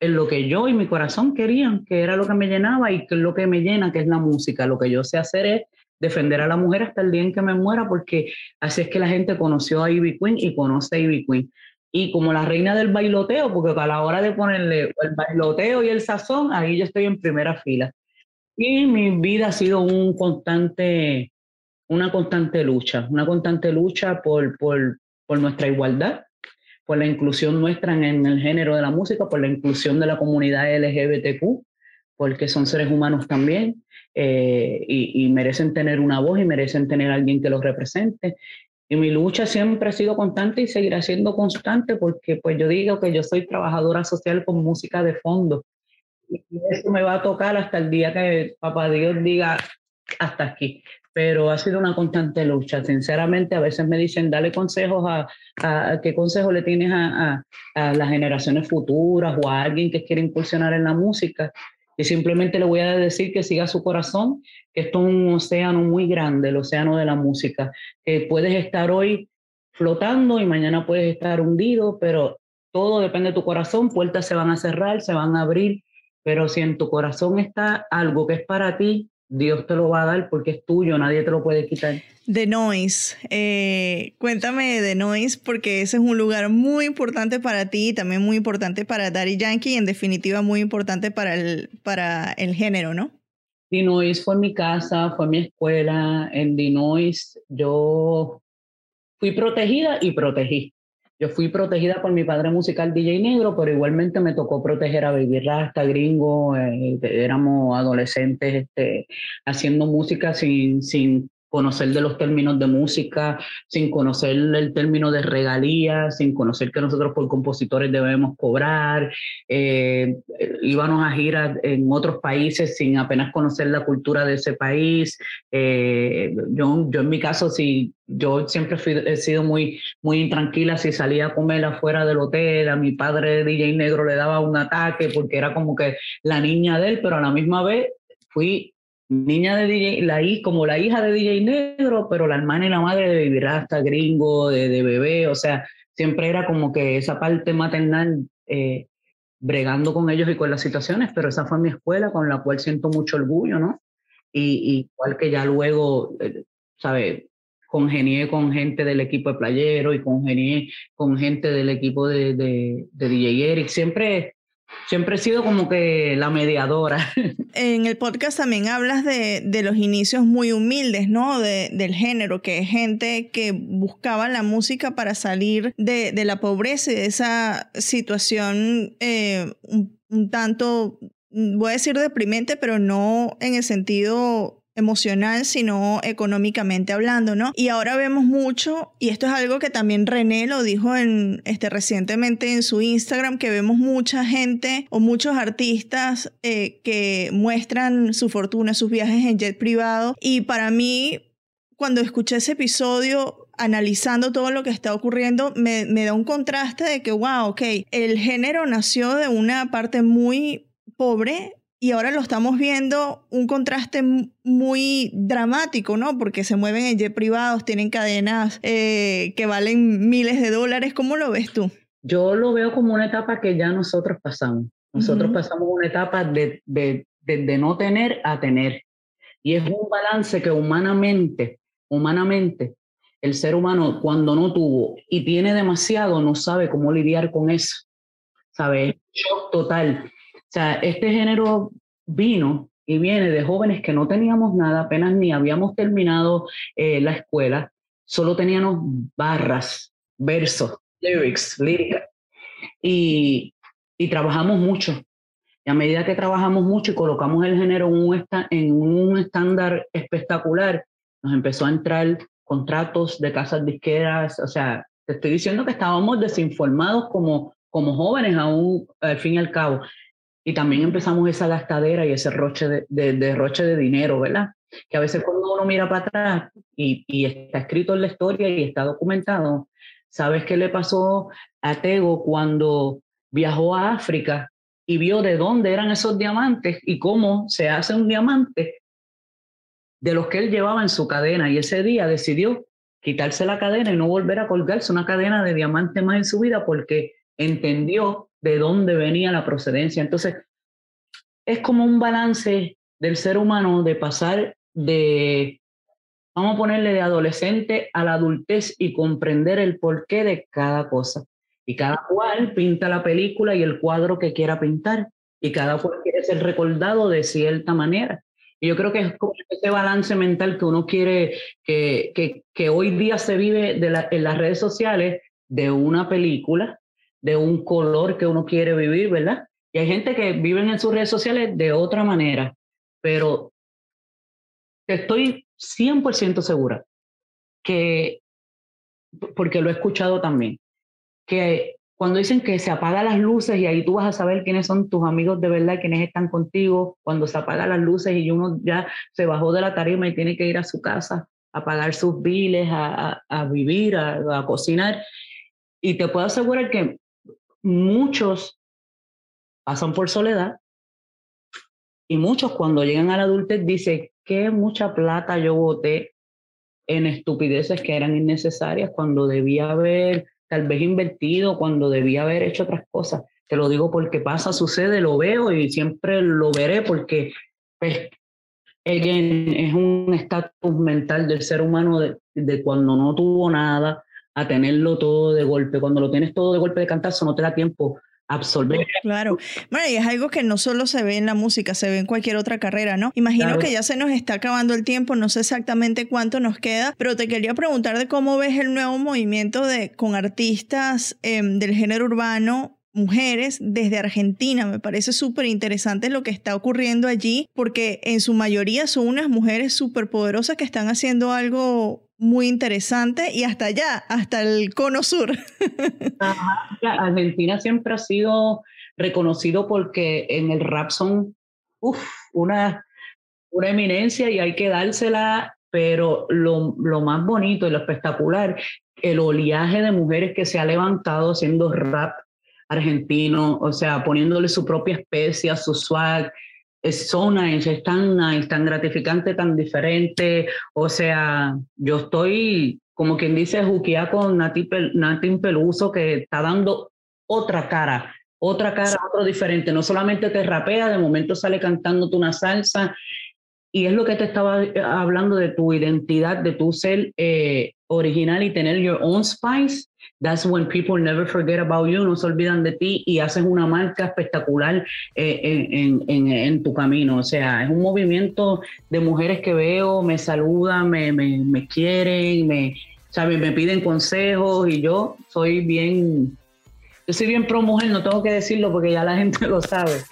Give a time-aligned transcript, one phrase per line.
[0.00, 3.06] en lo que yo y mi corazón querían, que era lo que me llenaba y
[3.06, 4.66] que es lo que me llena, que es la música.
[4.66, 5.62] Lo que yo sé hacer es
[6.00, 8.98] defender a la mujer hasta el día en que me muera, porque así es que
[8.98, 11.52] la gente conoció a Ivy Queen y conoce a Ivy Queen
[11.94, 15.90] y como la reina del bailoteo, porque a la hora de ponerle el bailoteo y
[15.90, 17.92] el sazón, ahí yo estoy en primera fila.
[18.56, 21.32] Y mi vida ha sido un constante,
[21.88, 26.22] una constante lucha, una constante lucha por, por, por nuestra igualdad,
[26.86, 30.16] por la inclusión nuestra en, el género de la música, por la inclusión de la
[30.16, 31.62] comunidad LGBTQ,
[32.16, 37.10] porque son seres humanos también eh, y, y, merecen tener una voz y merecen tener
[37.10, 38.36] alguien que los represente.
[38.92, 43.00] Y mi lucha siempre ha sido constante y seguirá siendo constante porque pues yo digo
[43.00, 45.64] que yo soy trabajadora social con música de fondo.
[46.28, 49.56] Y eso me va a tocar hasta el día que papá Dios diga,
[50.18, 50.84] hasta aquí.
[51.14, 52.84] Pero ha sido una constante lucha.
[52.84, 55.26] Sinceramente, a veces me dicen, dale consejos a,
[55.62, 57.42] a qué consejo le tienes a,
[57.74, 61.50] a, las generaciones futuras o a alguien que quiere incursionar en la música.
[61.96, 65.80] Y simplemente le voy a decir que siga su corazón, que esto es un océano
[65.80, 67.72] muy grande, el océano de la música,
[68.04, 69.28] que puedes estar hoy
[69.72, 72.38] flotando y mañana puedes estar hundido, pero
[72.72, 75.82] todo depende de tu corazón, puertas se van a cerrar, se van a abrir,
[76.22, 80.02] pero si en tu corazón está algo que es para ti, Dios te lo va
[80.02, 82.02] a dar porque es tuyo, nadie te lo puede quitar.
[82.30, 87.70] The Noise, eh, cuéntame de The Noise porque ese es un lugar muy importante para
[87.70, 91.70] ti y también muy importante para Daddy Yankee y en definitiva muy importante para el,
[91.82, 93.10] para el género, ¿no?
[93.70, 96.28] The Noise fue mi casa, fue mi escuela.
[96.34, 98.42] En The Noise yo
[99.18, 100.74] fui protegida y protegí.
[101.22, 105.12] Yo fui protegida por mi padre musical DJ Negro, pero igualmente me tocó proteger a
[105.12, 109.06] Baby Rasta, gringo, eh, éramos adolescentes este,
[109.46, 115.20] haciendo música sin, sin conocer de los términos de música, sin conocer el término de
[115.20, 119.12] regalías, sin conocer que nosotros por compositores debemos cobrar,
[119.48, 120.16] eh,
[120.62, 125.18] íbamos a girar en otros países sin apenas conocer la cultura de ese país.
[125.50, 128.78] Eh, yo, yo en mi caso, sí, yo siempre
[129.12, 133.44] he sido muy, muy intranquila si salía a comer afuera del hotel, a mi padre
[133.44, 137.16] DJ negro le daba un ataque porque era como que la niña de él, pero
[137.16, 137.88] a la misma vez
[138.30, 138.72] fui
[139.08, 142.80] niña de DJ, la, como la hija de DJ Negro, pero la hermana y la
[142.80, 147.20] madre de vivir hasta gringo, de, de, bebé, o sea, siempre era como que esa
[147.20, 148.86] parte maternal, eh,
[149.38, 152.60] bregando con ellos y con las situaciones, pero esa fue mi escuela con la cual
[152.60, 153.82] siento mucho orgullo, ¿no?
[154.32, 156.44] Y, igual que ya luego, eh,
[156.76, 157.24] ¿sabes?
[157.66, 162.86] Congenié con gente del equipo de Playero y congenié con gente del equipo de, de,
[162.92, 163.68] de DJ Eric.
[163.68, 164.36] Siempre
[164.88, 166.98] siempre he sido como que la mediadora.
[167.54, 171.38] En el podcast también hablas de, de los inicios muy humildes, ¿no?
[171.38, 176.40] De, del género, que es gente que buscaba la música para salir de, de la
[176.40, 179.52] pobreza y de esa situación eh,
[180.08, 180.98] un tanto,
[181.30, 187.52] voy a decir deprimente, pero no en el sentido emocional, sino económicamente hablando, ¿no?
[187.54, 192.52] Y ahora vemos mucho, y esto es algo que también René lo dijo este, recientemente
[192.52, 198.74] en su Instagram, que vemos mucha gente o muchos artistas eh, que muestran su fortuna,
[198.74, 200.14] sus viajes en jet privado.
[200.20, 201.20] Y para mí,
[201.76, 206.84] cuando escuché ese episodio, analizando todo lo que está ocurriendo, me, me da un contraste
[206.84, 212.20] de que, wow, ok, el género nació de una parte muy pobre y ahora lo
[212.20, 214.04] estamos viendo un contraste
[214.44, 216.16] muy dramático, ¿no?
[216.16, 220.94] Porque se mueven en jet privados, tienen cadenas eh, que valen miles de dólares.
[220.94, 221.72] ¿Cómo lo ves tú?
[222.02, 224.66] Yo lo veo como una etapa que ya nosotros pasamos.
[224.92, 228.82] Nosotros pasamos una etapa de, de, de, no tener a tener.
[229.42, 232.76] Y es un balance que humanamente, humanamente,
[233.22, 237.74] el ser humano cuando no tuvo y tiene demasiado no sabe cómo lidiar con eso.
[238.52, 238.94] ¿Sabes?
[239.12, 240.12] Shock total.
[240.52, 241.70] Sea, este género
[242.04, 247.12] vino y viene de jóvenes que no teníamos nada, apenas ni habíamos terminado eh, la
[247.12, 247.72] escuela,
[248.04, 248.80] solo teníamos
[249.16, 252.06] barras, versos, lyrics, lírica.
[252.82, 253.54] Y,
[253.96, 255.00] y trabajamos mucho.
[255.64, 259.86] Y a medida que trabajamos mucho y colocamos el género en un, en un estándar
[259.90, 260.84] espectacular,
[261.22, 264.38] nos empezó a entrar contratos de casas disqueras.
[264.38, 269.38] O sea, te estoy diciendo que estábamos desinformados como, como jóvenes aún, al fin y
[269.38, 269.80] al cabo
[270.44, 274.50] y también empezamos esa gastadera y ese roche de, de, derroche de dinero, ¿verdad?
[274.88, 278.64] Que a veces cuando uno mira para atrás y, está escrito en la historia y
[278.64, 279.68] está documentado,
[280.08, 281.28] ¿sabes qué le pasó
[281.60, 283.00] a Tego cuando
[283.30, 284.50] viajó a África
[284.86, 288.82] y vio de dónde eran esos diamantes y cómo se hace un diamante
[290.00, 291.50] de los que él llevaba en su cadena?
[291.50, 292.66] Y ese día decidió
[293.00, 296.40] quitarse la cadena y no volver a colgarse una cadena de diamante más en su
[296.40, 300.02] vida porque entendió de dónde venía la procedencia.
[300.02, 300.36] Entonces,
[301.46, 305.60] es como un balance del ser humano de pasar de,
[306.34, 311.24] vamos a ponerle de adolescente a la adultez y comprender el porqué de cada cosa.
[311.64, 315.08] Y cada cual pinta la película y el cuadro que quiera pintar.
[315.40, 318.22] Y cada cual quiere ser recordado de cierta manera.
[318.60, 322.68] Y yo creo que es como ese balance mental que uno quiere, que, que, que
[322.68, 326.80] hoy día se vive de la, en las redes sociales de una película
[327.22, 329.46] de un color que uno quiere vivir, ¿verdad?
[329.72, 332.54] Y hay gente que vive en sus redes sociales de otra manera,
[333.00, 333.52] pero
[334.86, 336.84] estoy 100% segura
[337.64, 338.20] que,
[339.34, 340.58] porque lo he escuchado también,
[341.26, 344.66] que cuando dicen que se apagan las luces y ahí tú vas a saber quiénes
[344.66, 348.58] son tus amigos de verdad, quiénes están contigo, cuando se apagan las luces y uno
[348.64, 351.94] ya se bajó de la tarima y tiene que ir a su casa a pagar
[351.94, 355.02] sus biles, a, vivir, a, cocinar.
[355.80, 356.98] Y te puedo asegurar que
[357.62, 358.60] muchos
[359.64, 360.56] pasan por soledad
[362.08, 366.14] y muchos cuando llegan a la adultez dicen que mucha plata yo boté
[366.88, 372.64] en estupideces que eran innecesarias cuando debía haber tal vez invertido cuando debía haber hecho
[372.64, 373.22] otras cosas.
[373.48, 377.32] Te lo digo porque pasa, sucede, lo veo y siempre lo veré porque
[377.78, 378.10] pues,
[378.84, 384.98] es un estatus mental del ser humano de, de, cuando no tuvo nada a tenerlo
[384.98, 385.80] todo de golpe.
[385.80, 388.86] Cuando lo tienes todo de golpe de cantazo no te da tiempo absorber.
[389.02, 389.36] Claro.
[389.70, 392.06] Bueno, y es algo que no solo se ve en la música, se ve en
[392.06, 393.12] cualquier otra carrera, ¿no?
[393.14, 396.94] Imagino que ya se nos está acabando el tiempo, no sé exactamente cuánto nos queda,
[396.98, 401.74] pero te quería preguntar de cómo ves el nuevo movimiento de con artistas em, del
[401.74, 404.66] género urbano mujeres desde Argentina.
[404.66, 409.28] Me parece súper interesante lo que está ocurriendo allí, porque en su mayoría son unas
[409.28, 415.02] mujeres súper poderosas que están haciendo algo muy interesante y hasta allá, hasta el cono
[415.02, 415.32] sur.
[416.80, 418.62] Argentina siempre ha sido
[418.96, 421.34] reconocido porque en el rap son
[422.32, 422.86] una,
[423.50, 428.56] una eminencia y hay que dársela, pero lo, lo más bonito y lo espectacular,
[429.02, 432.14] el oleaje de mujeres que se ha levantado haciendo rap
[432.68, 436.32] argentino, o sea, poniéndole su propia especie, su swag,
[436.82, 440.48] es so nice, es tan nice, tan gratificante, tan diferente.
[440.74, 446.90] O sea, yo estoy, como quien dice, juquía con Nati, Nati Peluso, que está dando
[447.28, 449.72] otra cara, otra cara, otro diferente.
[449.72, 452.96] No solamente te rapea, de momento sale cantándote una salsa.
[453.74, 457.72] Y es lo que te estaba eh, hablando de tu identidad, de tu ser eh,
[457.86, 459.86] original y tener your own spice
[460.22, 463.66] That's when people never forget about you, no se olvidan de ti y haces una
[463.66, 467.18] marca espectacular eh, en, en, en, tu camino.
[467.18, 472.46] O sea, es un movimiento de mujeres que veo, me saludan, me, me, me quieren,
[472.46, 472.76] me,
[473.10, 473.40] ¿sabes?
[473.40, 476.38] me piden consejos y yo soy bien,
[477.08, 480.02] yo soy bien pro mujer, no tengo que decirlo porque ya la gente lo sabe.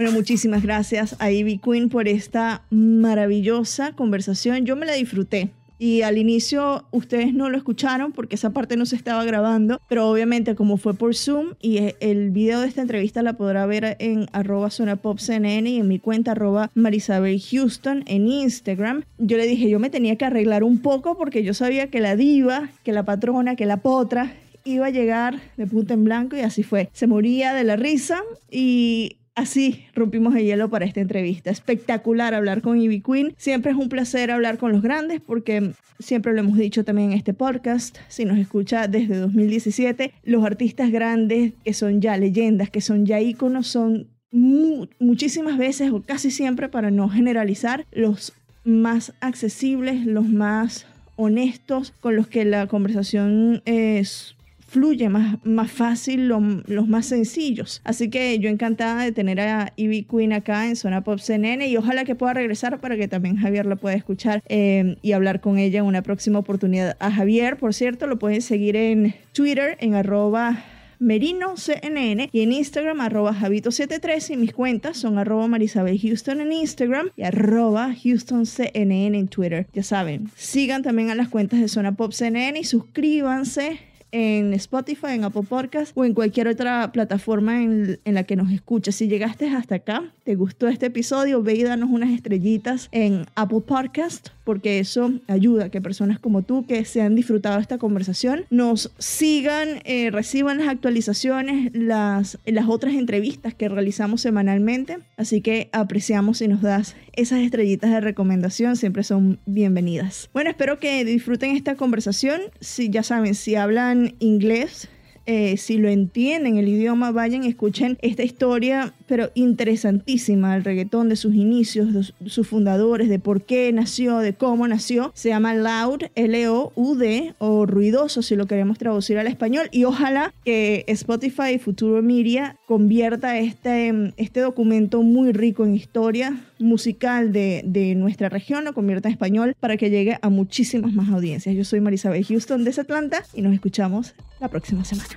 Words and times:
Bueno, 0.00 0.14
muchísimas 0.14 0.62
gracias 0.62 1.14
a 1.18 1.30
Ivy 1.30 1.58
Queen 1.58 1.90
por 1.90 2.08
esta 2.08 2.62
maravillosa 2.70 3.92
conversación. 3.92 4.64
Yo 4.64 4.74
me 4.74 4.86
la 4.86 4.94
disfruté. 4.94 5.50
Y 5.78 6.00
al 6.00 6.16
inicio 6.16 6.86
ustedes 6.90 7.34
no 7.34 7.50
lo 7.50 7.58
escucharon 7.58 8.12
porque 8.12 8.36
esa 8.36 8.48
parte 8.48 8.78
no 8.78 8.86
se 8.86 8.96
estaba 8.96 9.22
grabando, 9.24 9.78
pero 9.90 10.08
obviamente 10.08 10.54
como 10.54 10.78
fue 10.78 10.94
por 10.94 11.14
Zoom 11.14 11.48
y 11.60 11.76
e, 11.76 11.96
el 12.00 12.30
video 12.30 12.62
de 12.62 12.68
esta 12.68 12.80
entrevista 12.80 13.22
la 13.22 13.34
podrá 13.34 13.66
ver 13.66 13.98
en 13.98 14.26
arroba 14.32 14.70
CNN 14.70 15.68
y 15.68 15.76
en 15.76 15.88
mi 15.88 15.98
cuenta 15.98 16.30
arroba 16.30 16.70
Marisabel 16.74 17.38
Houston 17.38 18.02
en 18.06 18.26
Instagram, 18.26 19.04
yo 19.18 19.36
le 19.36 19.46
dije 19.46 19.68
yo 19.68 19.78
me 19.80 19.90
tenía 19.90 20.16
que 20.16 20.24
arreglar 20.24 20.64
un 20.64 20.78
poco 20.78 21.18
porque 21.18 21.42
yo 21.42 21.52
sabía 21.52 21.90
que 21.90 22.00
la 22.00 22.16
diva, 22.16 22.70
que 22.84 22.92
la 22.92 23.04
patrona, 23.04 23.54
que 23.54 23.66
la 23.66 23.76
potra 23.76 24.32
iba 24.64 24.86
a 24.86 24.90
llegar 24.90 25.40
de 25.58 25.66
punta 25.66 25.94
en 25.94 26.04
blanco 26.04 26.36
y 26.36 26.40
así 26.40 26.62
fue. 26.62 26.88
Se 26.92 27.06
moría 27.06 27.52
de 27.52 27.64
la 27.64 27.76
risa 27.76 28.22
y 28.50 29.18
Así 29.34 29.84
rompimos 29.94 30.34
el 30.34 30.44
hielo 30.44 30.68
para 30.68 30.84
esta 30.84 31.00
entrevista. 31.00 31.50
Espectacular 31.50 32.34
hablar 32.34 32.62
con 32.62 32.80
Ivy 32.80 33.00
Queen. 33.00 33.34
Siempre 33.36 33.72
es 33.72 33.78
un 33.78 33.88
placer 33.88 34.30
hablar 34.30 34.58
con 34.58 34.72
los 34.72 34.82
grandes 34.82 35.20
porque 35.20 35.72
siempre 35.98 36.32
lo 36.32 36.40
hemos 36.40 36.58
dicho 36.58 36.84
también 36.84 37.12
en 37.12 37.18
este 37.18 37.32
podcast. 37.32 37.98
Si 38.08 38.24
nos 38.24 38.38
escucha 38.38 38.88
desde 38.88 39.16
2017, 39.16 40.12
los 40.24 40.44
artistas 40.44 40.90
grandes 40.90 41.52
que 41.64 41.74
son 41.74 42.00
ya 42.00 42.16
leyendas, 42.16 42.70
que 42.70 42.80
son 42.80 43.06
ya 43.06 43.20
íconos, 43.20 43.66
son 43.68 44.08
muchísimas 44.32 45.58
veces 45.58 45.90
o 45.92 46.02
casi 46.02 46.30
siempre, 46.30 46.68
para 46.68 46.90
no 46.90 47.08
generalizar, 47.08 47.86
los 47.92 48.32
más 48.64 49.12
accesibles, 49.20 50.06
los 50.06 50.28
más 50.28 50.86
honestos, 51.16 51.92
con 52.00 52.16
los 52.16 52.28
que 52.28 52.44
la 52.44 52.66
conversación 52.66 53.62
es 53.64 54.36
fluye 54.70 55.08
más, 55.08 55.44
más 55.44 55.70
fácil 55.70 56.28
los 56.28 56.88
más 56.88 57.06
sencillos. 57.06 57.80
Así 57.82 58.08
que 58.08 58.38
yo 58.38 58.48
encantada 58.48 59.02
de 59.02 59.10
tener 59.10 59.40
a 59.40 59.72
Ivy 59.74 60.04
Queen 60.04 60.32
acá 60.32 60.68
en 60.68 60.76
Zona 60.76 61.02
Pop 61.02 61.18
CNN 61.18 61.66
y 61.66 61.76
ojalá 61.76 62.04
que 62.04 62.14
pueda 62.14 62.34
regresar 62.34 62.80
para 62.80 62.96
que 62.96 63.08
también 63.08 63.36
Javier 63.36 63.66
la 63.66 63.74
pueda 63.74 63.96
escuchar 63.96 64.44
eh, 64.48 64.96
y 65.02 65.10
hablar 65.12 65.40
con 65.40 65.58
ella 65.58 65.80
en 65.80 65.86
una 65.86 66.02
próxima 66.02 66.38
oportunidad. 66.38 66.96
A 67.00 67.10
Javier, 67.10 67.56
por 67.56 67.74
cierto, 67.74 68.06
lo 68.06 68.20
pueden 68.20 68.42
seguir 68.42 68.76
en 68.76 69.14
Twitter 69.32 69.76
en 69.80 69.94
arroba 69.94 70.62
merinoCNN 71.00 72.28
y 72.30 72.42
en 72.42 72.52
Instagram 72.52 73.00
arroba 73.00 73.34
Javito73 73.34 74.34
y 74.34 74.36
mis 74.36 74.52
cuentas 74.52 74.98
son 74.98 75.18
arroba 75.18 75.48
Marisabel 75.48 75.98
Houston 75.98 76.42
en 76.42 76.52
Instagram 76.52 77.10
y 77.16 77.22
arroba 77.22 77.96
HoustonCNN 78.04 79.14
en 79.16 79.26
Twitter. 79.26 79.66
Ya 79.72 79.82
saben, 79.82 80.30
sigan 80.36 80.82
también 80.84 81.10
a 81.10 81.16
las 81.16 81.28
cuentas 81.28 81.58
de 81.58 81.66
Zona 81.66 81.96
Pop 81.96 82.12
CNN 82.12 82.60
y 82.60 82.64
suscríbanse 82.64 83.89
en 84.12 84.52
Spotify, 84.54 85.12
en 85.12 85.24
Apple 85.24 85.42
Podcast 85.48 85.92
o 85.94 86.04
en 86.04 86.14
cualquier 86.14 86.48
otra 86.48 86.92
plataforma 86.92 87.62
en, 87.62 87.98
la 88.04 88.24
que 88.24 88.36
nos 88.36 88.50
escuches. 88.52 88.96
Si 88.96 89.08
llegaste 89.08 89.48
hasta 89.48 89.76
acá, 89.76 90.12
te 90.24 90.34
gustó 90.34 90.68
este 90.68 90.86
episodio, 90.86 91.42
ve 91.42 91.54
y 91.54 91.62
danos 91.62 91.90
unas 91.90 92.10
estrellitas 92.10 92.88
en 92.92 93.26
Apple 93.34 93.60
Podcast 93.66 94.28
porque 94.44 94.80
eso 94.80 95.12
ayuda 95.28 95.66
a 95.66 95.68
que 95.68 95.80
personas 95.80 96.18
como 96.18 96.42
tú 96.42 96.66
que 96.66 96.84
se 96.84 97.02
han 97.02 97.14
disfrutado 97.14 97.60
esta 97.60 97.78
conversación 97.78 98.46
nos 98.50 98.90
sigan, 98.98 99.80
eh, 99.84 100.10
reciban 100.10 100.58
las 100.58 100.68
actualizaciones, 100.68 101.70
las, 101.72 102.36
las 102.44 102.68
otras 102.68 102.94
entrevistas 102.94 103.54
que 103.54 103.68
realizamos 103.68 104.22
semanalmente. 104.22 104.98
Así 105.16 105.40
que 105.40 105.68
apreciamos 105.72 106.38
si 106.38 106.48
nos 106.48 106.62
das 106.62 106.96
esas 107.12 107.40
estrellitas 107.40 107.90
de 107.90 108.00
recomendación, 108.00 108.76
siempre 108.76 109.04
son 109.04 109.38
bienvenidas. 109.46 110.30
Bueno, 110.32 110.50
espero 110.50 110.78
que 110.78 111.04
disfruten 111.04 111.54
esta 111.54 111.76
conversación. 111.76 112.40
Si 112.60 112.90
ya 112.90 113.02
saben, 113.02 113.34
si 113.34 113.54
hablan 113.54 113.99
inglés, 114.18 114.88
eh, 115.32 115.56
si 115.58 115.78
lo 115.78 115.88
entienden 115.88 116.56
el 116.56 116.66
idioma, 116.66 117.12
vayan 117.12 117.44
y 117.44 117.46
escuchen 117.46 117.96
esta 118.02 118.24
historia, 118.24 118.92
pero 119.06 119.30
interesantísima, 119.34 120.56
el 120.56 120.64
reggaetón 120.64 121.08
de 121.08 121.14
sus 121.14 121.36
inicios, 121.36 122.12
sus 122.26 122.48
fundadores, 122.48 123.08
de 123.08 123.20
por 123.20 123.42
qué 123.42 123.72
nació, 123.72 124.18
de 124.18 124.32
cómo 124.32 124.66
nació. 124.66 125.12
Se 125.14 125.28
llama 125.28 125.54
Loud, 125.54 126.02
L-O-U-D, 126.16 127.34
o 127.38 127.64
ruidoso 127.64 128.22
si 128.22 128.34
lo 128.34 128.46
queremos 128.46 128.76
traducir 128.78 129.18
al 129.18 129.28
español, 129.28 129.68
y 129.70 129.84
ojalá 129.84 130.34
que 130.44 130.84
Spotify 130.88 131.52
y 131.54 131.58
Futuro 131.60 132.02
Media 132.02 132.56
convierta 132.66 133.38
este, 133.38 134.12
este 134.16 134.40
documento 134.40 135.00
muy 135.02 135.30
rico 135.30 135.64
en 135.64 135.76
historia 135.76 136.40
musical 136.58 137.32
de, 137.32 137.62
de 137.64 137.94
nuestra 137.94 138.30
región, 138.30 138.64
lo 138.64 138.74
convierta 138.74 139.06
en 139.06 139.12
español 139.12 139.54
para 139.60 139.76
que 139.76 139.90
llegue 139.90 140.18
a 140.20 140.28
muchísimas 140.28 140.92
más 140.92 141.08
audiencias. 141.08 141.54
Yo 141.54 141.62
soy 141.62 141.80
Marisabel 141.80 142.24
Houston 142.24 142.64
desde 142.64 142.82
Atlanta 142.82 143.22
y 143.32 143.42
nos 143.42 143.54
escuchamos 143.54 144.16
la 144.40 144.48
próxima 144.48 144.84
semana. 144.84 145.08